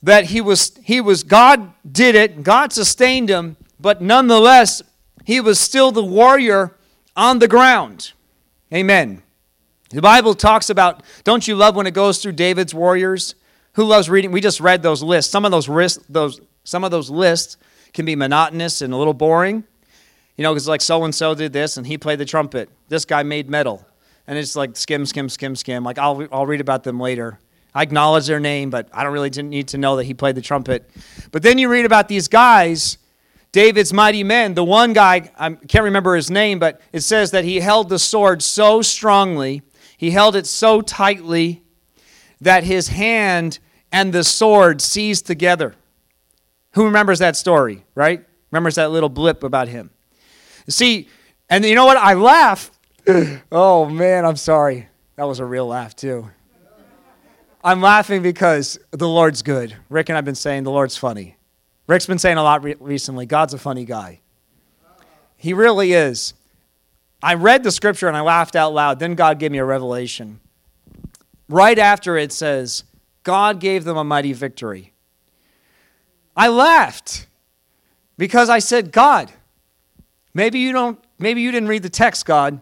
[0.03, 4.81] that he was, he was, God did it, God sustained him, but nonetheless,
[5.25, 6.75] he was still the warrior
[7.15, 8.13] on the ground.
[8.73, 9.23] Amen.
[9.89, 13.35] The Bible talks about, don't you love when it goes through David's warriors?
[13.73, 14.31] Who loves reading?
[14.31, 15.31] We just read those lists.
[15.31, 17.57] Some of those, those, some of those lists
[17.95, 19.63] can be monotonous and a little boring.
[20.37, 22.69] You know, because like so and so did this and he played the trumpet.
[22.89, 23.87] This guy made metal.
[24.27, 25.83] And it's like skim, skim, skim, skim.
[25.83, 27.39] Like I'll, I'll read about them later.
[27.73, 30.41] I acknowledge their name, but I don't really need to know that he played the
[30.41, 30.89] trumpet.
[31.31, 32.97] But then you read about these guys,
[33.51, 34.53] David's mighty men.
[34.53, 37.99] The one guy, I can't remember his name, but it says that he held the
[37.99, 39.61] sword so strongly,
[39.97, 41.63] he held it so tightly
[42.41, 43.59] that his hand
[43.91, 45.75] and the sword seized together.
[46.75, 48.25] Who remembers that story, right?
[48.51, 49.91] Remembers that little blip about him.
[50.67, 51.07] See,
[51.49, 51.97] and you know what?
[51.97, 52.69] I laugh.
[53.51, 54.87] oh, man, I'm sorry.
[55.15, 56.29] That was a real laugh, too.
[57.63, 59.75] I'm laughing because the Lord's good.
[59.89, 61.37] Rick and I have been saying the Lord's funny.
[61.87, 64.19] Rick's been saying a lot re- recently God's a funny guy.
[65.37, 66.33] He really is.
[67.23, 68.99] I read the scripture and I laughed out loud.
[68.99, 70.41] Then God gave me a revelation.
[71.47, 72.83] Right after it says,
[73.23, 74.91] God gave them a mighty victory.
[76.35, 77.27] I laughed
[78.17, 79.31] because I said, God,
[80.33, 82.59] maybe you don't maybe you didn't read the text, God.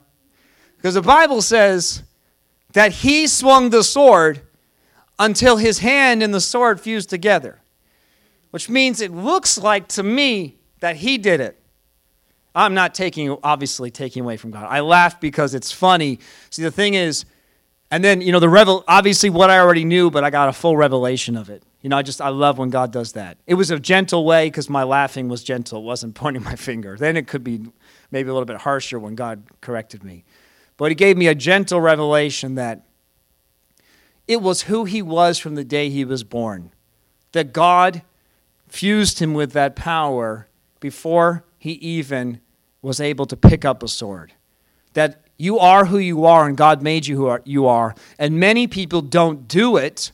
[0.77, 2.03] Because the Bible says
[2.73, 4.41] that he swung the sword
[5.17, 7.59] until his hand and the sword fused together.
[8.51, 11.59] Which means it looks like to me that he did it.
[12.53, 14.67] I'm not taking obviously taking away from God.
[14.69, 16.19] I laugh because it's funny.
[16.51, 17.25] See the thing is
[17.89, 20.53] and then, you know, the revel obviously what I already knew, but I got a
[20.53, 21.63] full revelation of it.
[21.83, 23.37] You know, I just, I love when God does that.
[23.45, 26.97] It was a gentle way because my laughing was gentle, it wasn't pointing my finger.
[26.97, 27.61] Then it could be
[28.09, 30.23] maybe a little bit harsher when God corrected me.
[30.77, 32.87] But He gave me a gentle revelation that
[34.27, 36.71] it was who He was from the day He was born.
[37.33, 38.01] That God
[38.67, 40.47] fused Him with that power
[40.79, 42.39] before He even
[42.81, 44.31] was able to pick up a sword.
[44.93, 47.93] That you are who you are, and God made you who you are.
[48.17, 50.13] And many people don't do it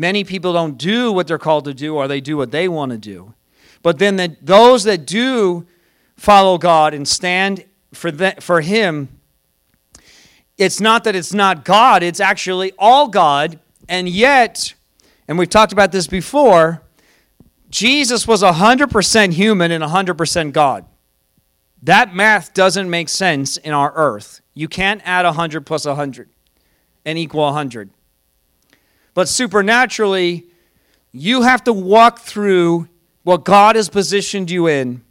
[0.00, 2.90] Many people don't do what they're called to do, or they do what they want
[2.90, 3.34] to do.
[3.82, 5.66] But then the, those that do
[6.16, 9.10] follow God and stand for, the, for Him,
[10.56, 13.60] it's not that it's not God, it's actually all God.
[13.90, 14.72] And yet,
[15.28, 16.80] and we've talked about this before,
[17.68, 20.86] Jesus was 100% human and 100% God.
[21.82, 24.40] That math doesn't make sense in our earth.
[24.54, 26.30] You can't add 100 plus 100
[27.04, 27.90] and equal 100.
[29.14, 30.46] But supernaturally,
[31.12, 32.88] you have to walk through
[33.22, 35.02] what God has positioned you in.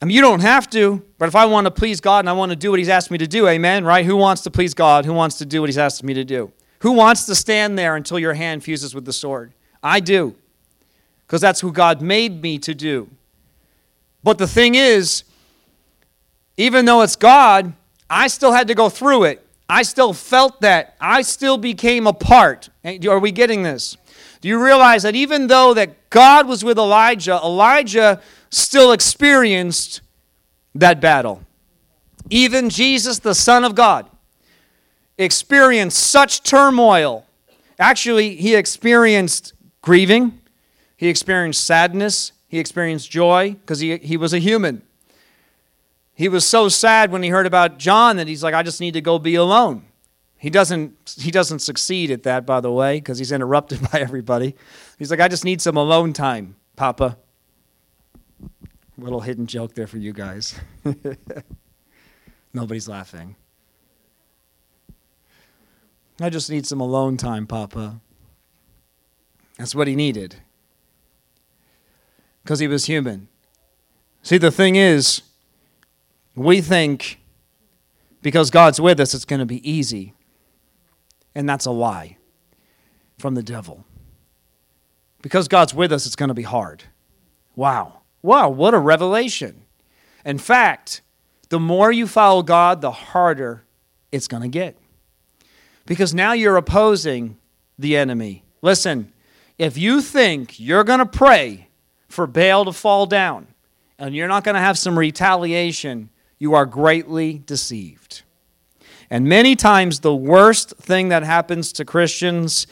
[0.00, 2.32] I mean, you don't have to, but if I want to please God and I
[2.34, 4.04] want to do what He's asked me to do, amen, right?
[4.04, 5.06] Who wants to please God?
[5.06, 6.52] Who wants to do what He's asked me to do?
[6.80, 9.54] Who wants to stand there until your hand fuses with the sword?
[9.82, 10.34] I do,
[11.26, 13.08] because that's who God made me to do.
[14.22, 15.24] But the thing is,
[16.58, 17.72] even though it's God,
[18.10, 19.45] I still had to go through it.
[19.68, 20.96] I still felt that.
[21.00, 22.68] I still became a part.
[22.84, 23.96] Eh, are we getting this?
[24.40, 30.00] Do you realize that even though that God was with Elijah, Elijah still experienced
[30.74, 31.42] that battle.
[32.30, 34.08] Even Jesus, the Son of God,
[35.18, 37.24] experienced such turmoil.
[37.78, 39.52] Actually, he experienced
[39.82, 40.40] grieving,
[40.96, 44.82] he experienced sadness, he experienced joy because he, he was a human.
[46.16, 48.94] He was so sad when he heard about John that he's like, I just need
[48.94, 49.84] to go be alone.
[50.38, 54.56] He doesn't, he doesn't succeed at that, by the way, because he's interrupted by everybody.
[54.98, 57.18] He's like, I just need some alone time, Papa.
[58.96, 60.58] Little hidden joke there for you guys.
[62.54, 63.36] Nobody's laughing.
[66.18, 68.00] I just need some alone time, Papa.
[69.58, 70.36] That's what he needed.
[72.42, 73.28] Because he was human.
[74.22, 75.20] See, the thing is,
[76.36, 77.20] we think
[78.22, 80.14] because God's with us, it's going to be easy.
[81.34, 82.18] And that's a lie
[83.18, 83.84] from the devil.
[85.22, 86.84] Because God's with us, it's going to be hard.
[87.54, 88.00] Wow.
[88.22, 89.62] Wow, what a revelation.
[90.24, 91.02] In fact,
[91.48, 93.64] the more you follow God, the harder
[94.12, 94.76] it's going to get.
[95.84, 97.38] Because now you're opposing
[97.78, 98.44] the enemy.
[98.62, 99.12] Listen,
[99.58, 101.68] if you think you're going to pray
[102.08, 103.46] for Baal to fall down
[103.98, 108.22] and you're not going to have some retaliation, you are greatly deceived.
[109.08, 112.66] And many times, the worst thing that happens to Christians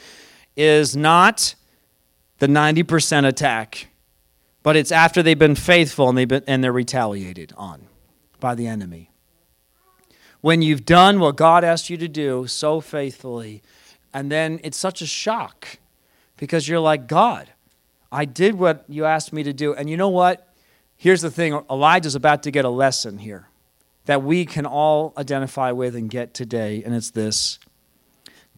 [0.55, 1.55] is not
[2.39, 3.87] the 90% attack
[4.65, 7.83] but it's after they've been faithful and, they've been, and they're retaliated on
[8.39, 9.11] by the enemy.
[10.41, 13.61] When you've done what God asked you to do so faithfully,
[14.11, 15.77] and then it's such a shock
[16.35, 17.51] because you're like, God,
[18.11, 19.75] I did what you asked me to do.
[19.75, 20.51] And you know what?
[20.97, 23.47] Here's the thing Elijah's about to get a lesson here
[24.05, 27.59] that we can all identify with and get today, and it's this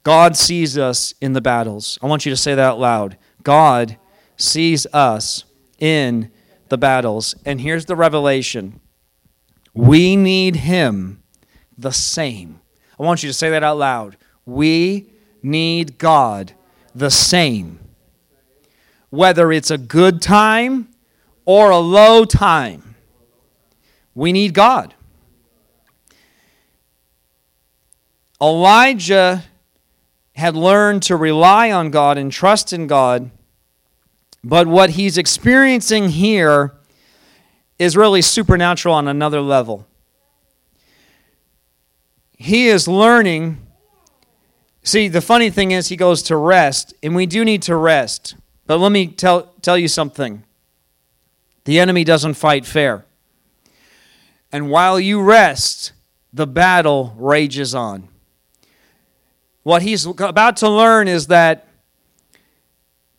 [0.03, 1.99] God sees us in the battles.
[2.01, 3.17] I want you to say that out loud.
[3.43, 3.97] God
[4.37, 5.43] sees us
[5.79, 6.31] in
[6.69, 7.35] the battles.
[7.45, 8.79] And here's the revelation
[9.73, 11.21] we need Him
[11.77, 12.61] the same.
[12.99, 14.17] I want you to say that out loud.
[14.45, 15.11] We
[15.43, 16.53] need God
[16.95, 17.79] the same.
[19.09, 20.89] Whether it's a good time
[21.45, 22.95] or a low time,
[24.15, 24.95] we need God.
[28.41, 29.43] Elijah
[30.33, 33.31] had learned to rely on God and trust in God
[34.47, 36.73] but what he's experiencing here
[37.77, 39.85] is really supernatural on another level.
[42.37, 43.57] He is learning.
[44.83, 48.35] See, the funny thing is, he goes to rest, and we do need to rest.
[48.67, 50.43] But let me tell, tell you something
[51.65, 53.03] the enemy doesn't fight fair.
[54.53, 55.91] And while you rest,
[56.31, 58.07] the battle rages on.
[59.67, 61.67] What he's about to learn is that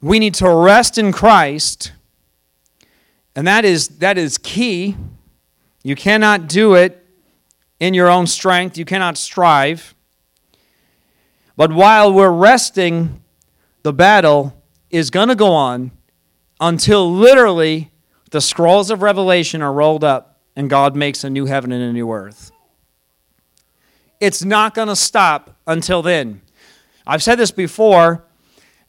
[0.01, 1.93] we need to rest in Christ,
[3.37, 4.97] and that is, that is key.
[5.83, 7.05] You cannot do it
[7.79, 9.95] in your own strength, you cannot strive.
[11.55, 13.23] But while we're resting,
[13.83, 14.55] the battle
[14.89, 15.91] is going to go on
[16.61, 17.91] until literally
[18.31, 21.93] the scrolls of Revelation are rolled up and God makes a new heaven and a
[21.93, 22.53] new earth.
[24.19, 26.41] It's not going to stop until then.
[27.07, 28.25] I've said this before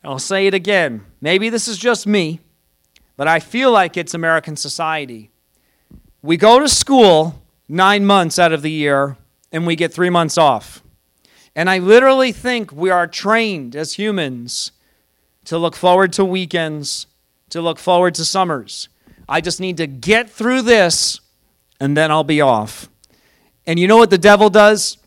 [0.02, 1.06] and I'll say it again.
[1.22, 2.40] Maybe this is just me,
[3.18, 5.30] but I feel like it's American society.
[6.24, 9.18] We go to school nine months out of the year
[9.52, 10.82] and we get three months off.
[11.56, 14.72] And I literally think we are trained as humans
[15.46, 17.08] to look forward to weekends,
[17.50, 18.88] to look forward to summers.
[19.28, 21.20] I just need to get through this
[21.80, 22.90] and then I'll be off.
[23.66, 24.99] And you know what the devil does?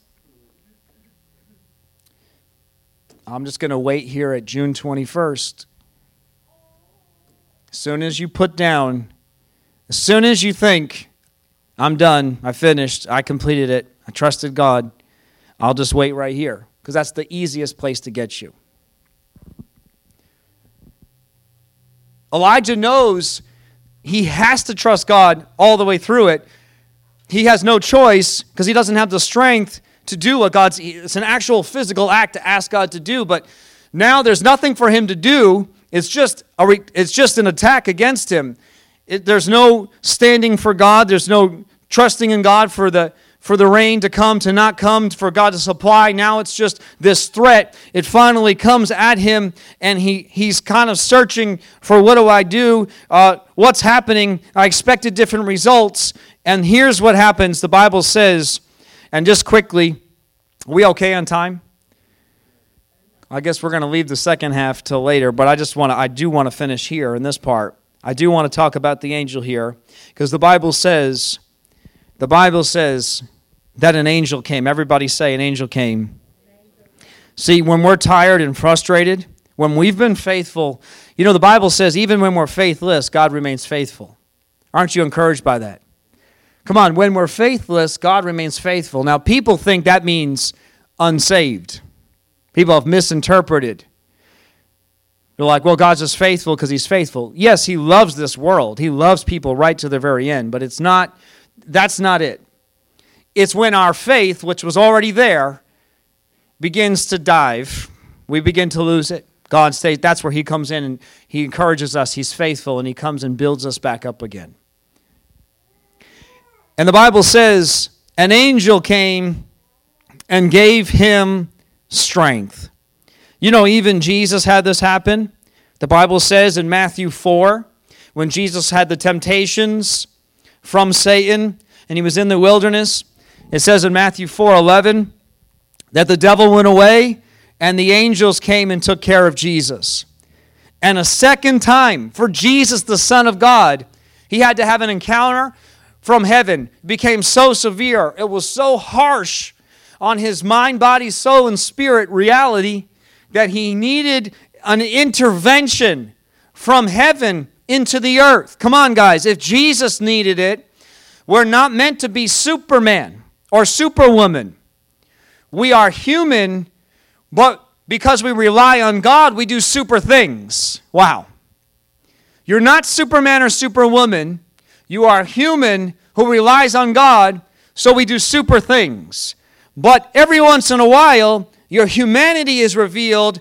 [3.26, 5.66] I'm just going to wait here at June 21st.
[7.70, 9.12] As soon as you put down,
[9.88, 11.08] as soon as you think,
[11.78, 14.90] I'm done, I finished, I completed it, I trusted God,
[15.60, 18.52] I'll just wait right here because that's the easiest place to get you.
[22.32, 23.42] Elijah knows
[24.02, 26.46] he has to trust God all the way through it.
[27.28, 29.80] He has no choice because he doesn't have the strength
[30.12, 33.46] to do what God's, it's an actual physical act to ask God to do, but
[33.92, 35.68] now there's nothing for him to do.
[35.90, 38.56] It's just, a re, it's just an attack against him.
[39.06, 41.08] It, there's no standing for God.
[41.08, 45.10] There's no trusting in God for the, for the rain to come, to not come,
[45.10, 46.12] for God to supply.
[46.12, 47.76] Now it's just this threat.
[47.92, 52.42] It finally comes at him, and he, he's kind of searching for what do I
[52.42, 52.88] do?
[53.10, 54.40] Uh, what's happening?
[54.54, 56.14] I expected different results.
[56.44, 58.60] And here's what happens the Bible says,
[59.12, 60.01] and just quickly,
[60.66, 61.60] we okay on time?
[63.30, 65.90] I guess we're going to leave the second half till later, but I just want
[65.90, 67.78] to, I do want to finish here in this part.
[68.04, 69.76] I do want to talk about the angel here
[70.08, 71.38] because the Bible says,
[72.18, 73.22] the Bible says
[73.76, 74.66] that an angel came.
[74.66, 76.20] Everybody say an angel came.
[77.36, 80.82] See, when we're tired and frustrated, when we've been faithful,
[81.16, 84.18] you know, the Bible says even when we're faithless, God remains faithful.
[84.74, 85.82] Aren't you encouraged by that?
[86.64, 89.02] Come on, when we're faithless, God remains faithful.
[89.02, 90.52] Now, people think that means
[90.98, 91.80] unsaved.
[92.52, 93.84] People have misinterpreted.
[95.36, 97.32] They're like, well, God's just faithful because He's faithful.
[97.34, 98.78] Yes, He loves this world.
[98.78, 101.18] He loves people right to the very end, but it's not,
[101.66, 102.40] that's not it.
[103.34, 105.62] It's when our faith, which was already there,
[106.60, 107.90] begins to dive,
[108.28, 109.26] we begin to lose it.
[109.48, 112.12] God stays, that's where He comes in and He encourages us.
[112.12, 114.54] He's faithful and He comes and builds us back up again.
[116.78, 119.44] And the Bible says, an angel came
[120.28, 121.50] and gave him
[121.88, 122.70] strength.
[123.40, 125.32] You know, even Jesus had this happen.
[125.80, 127.66] The Bible says in Matthew 4,
[128.14, 130.06] when Jesus had the temptations
[130.60, 131.58] from Satan
[131.88, 133.04] and he was in the wilderness,
[133.50, 135.12] it says in Matthew 4 11
[135.92, 137.20] that the devil went away
[137.60, 140.04] and the angels came and took care of Jesus.
[140.80, 143.86] And a second time, for Jesus, the Son of God,
[144.28, 145.54] he had to have an encounter
[146.02, 146.68] from heaven.
[146.84, 149.54] Became so severe, it was so harsh
[150.00, 152.88] on his mind, body, soul, and spirit reality
[153.30, 154.34] that he needed
[154.64, 156.12] an intervention
[156.52, 158.58] from heaven into the earth.
[158.58, 159.24] Come on, guys.
[159.24, 160.68] If Jesus needed it,
[161.26, 164.56] we're not meant to be Superman or Superwoman.
[165.50, 166.66] We are human,
[167.30, 170.80] but because we rely on God, we do super things.
[170.90, 171.26] Wow.
[172.44, 174.40] You're not Superman or Superwoman.
[174.92, 177.40] You are human who relies on God,
[177.72, 179.36] so we do super things.
[179.74, 183.40] But every once in a while, your humanity is revealed.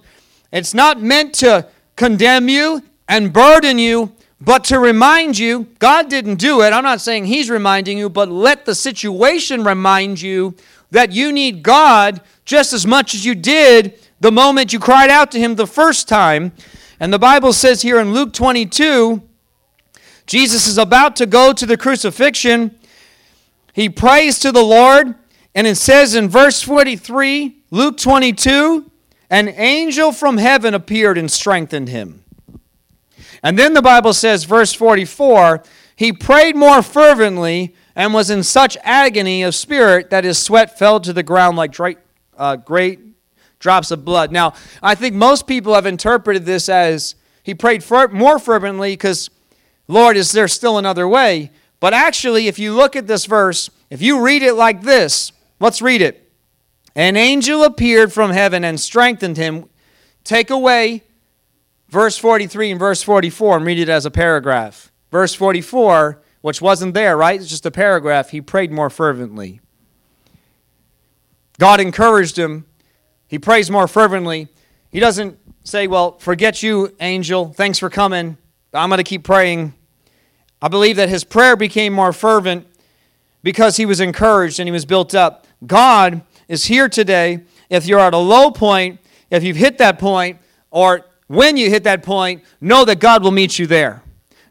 [0.53, 6.35] It's not meant to condemn you and burden you, but to remind you God didn't
[6.35, 6.71] do it.
[6.71, 10.55] I'm not saying He's reminding you, but let the situation remind you
[10.91, 15.31] that you need God just as much as you did the moment you cried out
[15.31, 16.53] to Him the first time.
[16.97, 19.21] And the Bible says here in Luke 22,
[20.31, 22.73] Jesus is about to go to the crucifixion.
[23.73, 25.13] He prays to the Lord.
[25.53, 28.89] And it says in verse 43, Luke 22,
[29.29, 32.23] an angel from heaven appeared and strengthened him.
[33.43, 35.63] And then the Bible says, verse 44,
[35.97, 41.01] he prayed more fervently and was in such agony of spirit that his sweat fell
[41.01, 41.97] to the ground like great,
[42.37, 43.01] uh, great
[43.59, 44.31] drops of blood.
[44.31, 49.29] Now, I think most people have interpreted this as he prayed more fervently because,
[49.91, 51.51] Lord, is there still another way?
[51.79, 55.31] But actually, if you look at this verse, if you read it like this,
[55.61, 56.27] Let's read it.
[56.95, 59.69] An angel appeared from heaven and strengthened him.
[60.23, 61.03] Take away
[61.87, 64.91] verse 43 and verse 44 and read it as a paragraph.
[65.11, 67.39] Verse 44, which wasn't there, right?
[67.39, 68.31] It's just a paragraph.
[68.31, 69.61] He prayed more fervently.
[71.59, 72.65] God encouraged him.
[73.27, 74.47] He prays more fervently.
[74.89, 77.53] He doesn't say, Well, forget you, angel.
[77.53, 78.37] Thanks for coming.
[78.73, 79.75] I'm going to keep praying.
[80.61, 82.67] I believe that his prayer became more fervent
[83.43, 85.47] because he was encouraged and he was built up.
[85.65, 87.41] God is here today.
[87.69, 88.99] If you're at a low point,
[89.29, 90.39] if you've hit that point,
[90.69, 94.03] or when you hit that point, know that God will meet you there.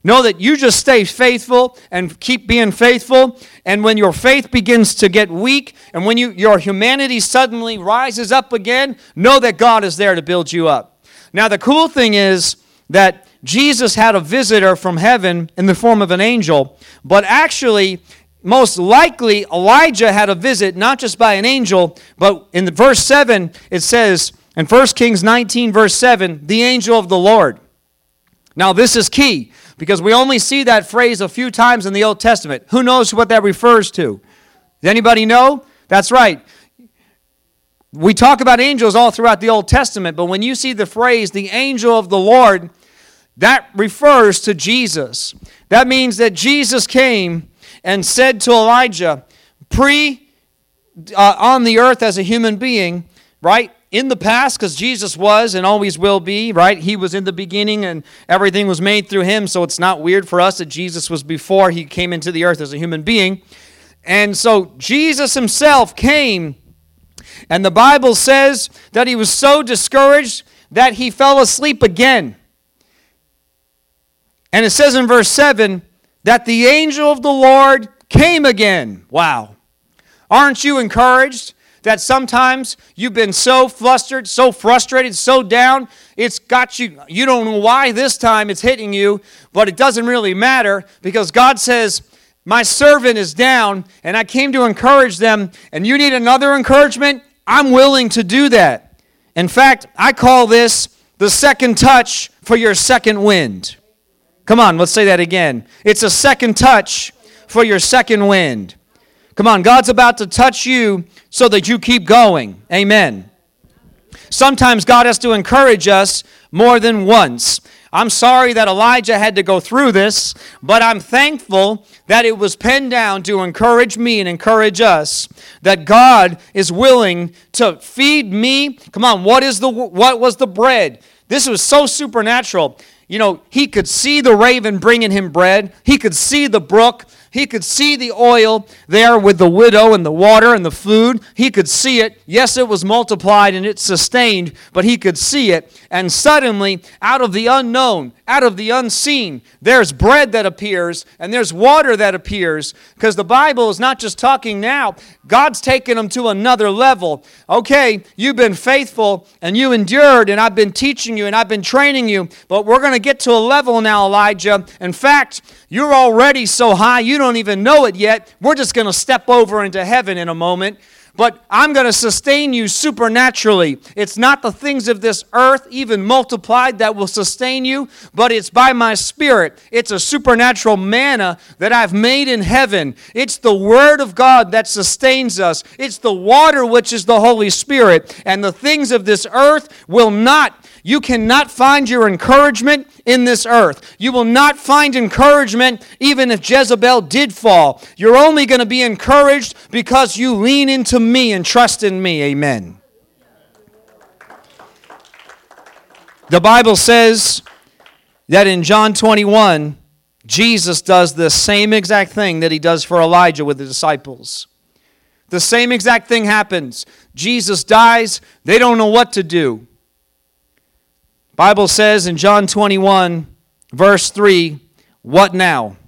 [0.03, 3.39] Know that you just stay faithful and keep being faithful.
[3.67, 8.33] And when your faith begins to get weak and when you, your humanity suddenly rises
[8.33, 11.05] up again, know that God is there to build you up.
[11.35, 12.57] Now, the cool thing is
[12.89, 18.01] that Jesus had a visitor from heaven in the form of an angel, but actually,
[18.43, 23.01] most likely Elijah had a visit not just by an angel, but in the verse
[23.01, 27.61] 7 it says in 1 Kings 19 verse 7, the angel of the Lord.
[28.57, 32.05] Now this is key because we only see that phrase a few times in the
[32.05, 32.65] Old Testament.
[32.71, 34.21] Who knows what that refers to?
[34.83, 35.65] Does anybody know?
[35.89, 36.43] That's right.
[37.93, 41.31] We talk about angels all throughout the Old Testament, but when you see the phrase
[41.31, 42.71] the angel of the Lord,
[43.41, 45.35] that refers to Jesus.
[45.71, 47.51] That means that Jesus came
[47.83, 49.25] and said to Elijah,
[49.71, 50.29] pre
[51.17, 53.09] uh, on the earth as a human being,
[53.41, 53.73] right?
[53.91, 56.77] In the past, because Jesus was and always will be, right?
[56.77, 60.29] He was in the beginning and everything was made through him, so it's not weird
[60.29, 63.41] for us that Jesus was before he came into the earth as a human being.
[64.05, 66.57] And so Jesus himself came,
[67.49, 72.37] and the Bible says that he was so discouraged that he fell asleep again.
[74.53, 75.83] And it says in verse 7
[76.25, 79.07] that the angel of the Lord came again.
[79.11, 79.57] Wow.
[80.31, 86.79] Aren't you encouraged that sometimes you've been so flustered, so frustrated, so down, it's got
[86.79, 89.21] you, you don't know why this time it's hitting you,
[89.53, 92.03] but it doesn't really matter because God says,
[92.45, 97.23] My servant is down, and I came to encourage them, and you need another encouragement?
[97.47, 99.01] I'm willing to do that.
[99.35, 100.89] In fact, I call this
[101.19, 103.77] the second touch for your second wind.
[104.51, 105.65] Come on, let's say that again.
[105.85, 107.13] It's a second touch
[107.47, 108.75] for your second wind.
[109.37, 112.61] Come on, God's about to touch you so that you keep going.
[112.73, 113.31] Amen.
[114.29, 117.61] Sometimes God has to encourage us more than once.
[117.93, 122.57] I'm sorry that Elijah had to go through this, but I'm thankful that it was
[122.57, 125.29] penned down to encourage me and encourage us
[125.63, 128.73] that God is willing to feed me.
[128.91, 131.03] Come on, what is the what was the bread?
[131.29, 132.77] This was so supernatural.
[133.11, 135.73] You know, he could see the raven bringing him bread.
[135.83, 140.05] He could see the brook he could see the oil there with the widow and
[140.05, 141.23] the water and the food.
[141.35, 142.21] He could see it.
[142.27, 145.73] Yes, it was multiplied and it sustained, but he could see it.
[145.93, 151.33] And suddenly, out of the unknown, out of the unseen, there's bread that appears and
[151.33, 156.09] there's water that appears because the Bible is not just talking now, God's taken them
[156.11, 157.25] to another level.
[157.49, 161.63] Okay, you've been faithful and you endured, and I've been teaching you and I've been
[161.63, 164.65] training you, but we're going to get to a level now, Elijah.
[164.81, 168.35] In fact, you're already so high, you don't even know it yet.
[168.41, 170.79] We're just going to step over into heaven in a moment.
[171.17, 173.79] But I'm going to sustain you supernaturally.
[173.97, 178.49] It's not the things of this earth, even multiplied, that will sustain you, but it's
[178.49, 179.61] by my spirit.
[179.73, 182.95] It's a supernatural manna that I've made in heaven.
[183.15, 185.65] It's the word of God that sustains us.
[185.79, 188.23] It's the water, which is the Holy Spirit.
[188.25, 193.47] And the things of this earth will not you cannot find your encouragement in this
[193.47, 193.97] earth.
[193.99, 197.83] You will not find encouragement even if Jezebel did fall.
[197.97, 202.23] You're only going to be encouraged because you lean into me and trust in me.
[202.23, 202.81] Amen.
[206.29, 207.43] The Bible says
[208.29, 209.77] that in John 21,
[210.25, 214.47] Jesus does the same exact thing that he does for Elijah with the disciples.
[215.31, 216.87] The same exact thing happens.
[217.15, 219.67] Jesus dies, they don't know what to do.
[221.41, 223.27] Bible says in John 21,
[223.73, 224.59] verse 3,
[225.01, 225.79] what now?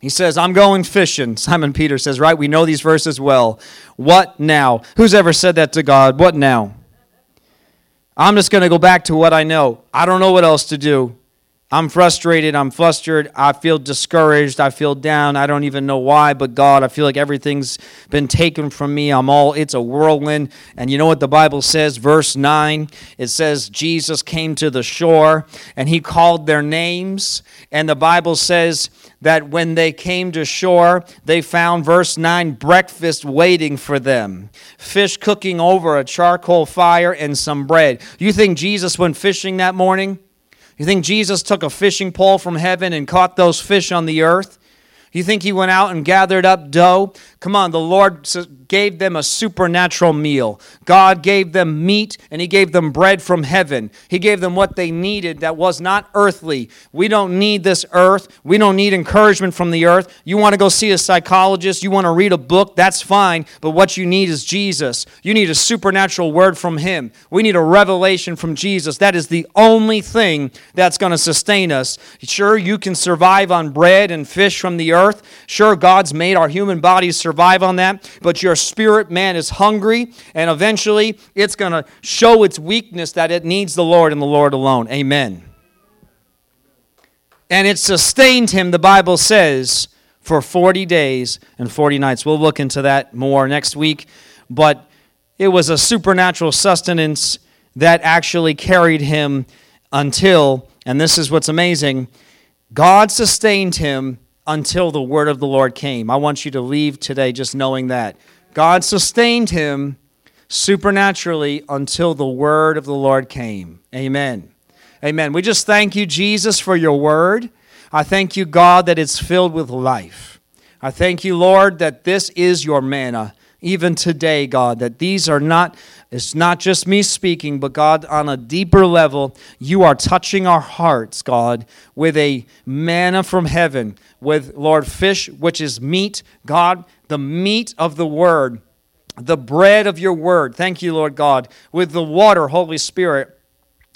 [0.00, 1.36] He says, I'm going fishing.
[1.36, 2.38] Simon Peter says, right?
[2.38, 3.58] We know these verses well.
[3.96, 4.82] What now?
[4.96, 6.20] Who's ever said that to God?
[6.20, 6.76] What now?
[8.16, 9.82] I'm just going to go back to what I know.
[9.92, 11.18] I don't know what else to do.
[11.74, 12.54] I'm frustrated.
[12.54, 13.32] I'm flustered.
[13.34, 14.60] I feel discouraged.
[14.60, 15.34] I feel down.
[15.34, 19.10] I don't even know why, but God, I feel like everything's been taken from me.
[19.10, 20.52] I'm all, it's a whirlwind.
[20.76, 21.96] And you know what the Bible says?
[21.96, 27.42] Verse 9 it says, Jesus came to the shore and he called their names.
[27.72, 28.88] And the Bible says
[29.20, 34.48] that when they came to shore, they found, verse 9, breakfast waiting for them
[34.78, 38.00] fish cooking over a charcoal fire and some bread.
[38.20, 40.20] You think Jesus went fishing that morning?
[40.76, 44.22] You think Jesus took a fishing pole from heaven and caught those fish on the
[44.22, 44.58] earth?
[45.12, 47.12] You think he went out and gathered up dough?
[47.44, 48.26] Come on, the Lord
[48.68, 50.58] gave them a supernatural meal.
[50.86, 53.90] God gave them meat and He gave them bread from heaven.
[54.08, 56.70] He gave them what they needed that was not earthly.
[56.90, 58.28] We don't need this earth.
[58.44, 60.22] We don't need encouragement from the earth.
[60.24, 63.44] You want to go see a psychologist, you want to read a book, that's fine.
[63.60, 65.04] But what you need is Jesus.
[65.22, 67.12] You need a supernatural word from Him.
[67.28, 68.96] We need a revelation from Jesus.
[68.96, 71.98] That is the only thing that's going to sustain us.
[72.22, 75.22] Sure, you can survive on bread and fish from the earth.
[75.46, 78.08] Sure, God's made our human bodies survive on that.
[78.22, 83.32] But your spirit man is hungry, and eventually it's going to show its weakness that
[83.32, 84.88] it needs the Lord and the Lord alone.
[84.88, 85.42] Amen.
[87.50, 89.88] And it sustained him, the Bible says,
[90.20, 92.24] for 40 days and 40 nights.
[92.24, 94.06] We'll look into that more next week.
[94.48, 94.88] But
[95.36, 97.40] it was a supernatural sustenance
[97.74, 99.44] that actually carried him
[99.92, 102.06] until, and this is what's amazing,
[102.72, 106.10] God sustained him until the word of the Lord came.
[106.10, 108.16] I want you to leave today just knowing that.
[108.52, 109.96] God sustained him
[110.48, 113.80] supernaturally until the word of the Lord came.
[113.94, 114.50] Amen.
[115.02, 115.32] Amen.
[115.32, 117.50] We just thank you, Jesus, for your word.
[117.92, 120.40] I thank you, God, that it's filled with life.
[120.80, 123.34] I thank you, Lord, that this is your manna
[123.64, 125.76] even today, God, that these are not,
[126.10, 130.60] it's not just me speaking, but God, on a deeper level, you are touching our
[130.60, 137.18] hearts, God, with a manna from heaven, with, Lord, fish, which is meat, God, the
[137.18, 138.60] meat of the word,
[139.16, 140.54] the bread of your word.
[140.54, 143.38] Thank you, Lord God, with the water, Holy Spirit,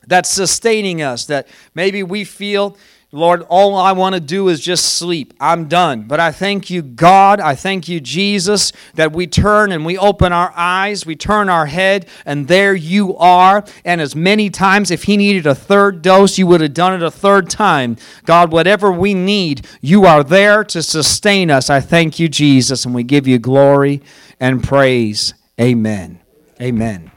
[0.07, 2.77] that's sustaining us, that maybe we feel
[3.11, 5.33] Lord, all I want to do is just sleep.
[5.41, 6.03] I'm done.
[6.03, 7.41] But I thank you, God.
[7.41, 11.65] I thank you, Jesus, that we turn and we open our eyes, we turn our
[11.65, 13.65] head, and there you are.
[13.83, 17.03] And as many times, if He needed a third dose, you would have done it
[17.03, 17.97] a third time.
[18.27, 21.71] God, whatever we need, you are there to sustain us.
[21.71, 24.03] I thank you, Jesus, and we give you glory
[24.39, 25.33] and praise.
[25.59, 26.21] Amen.
[26.61, 27.11] Amen.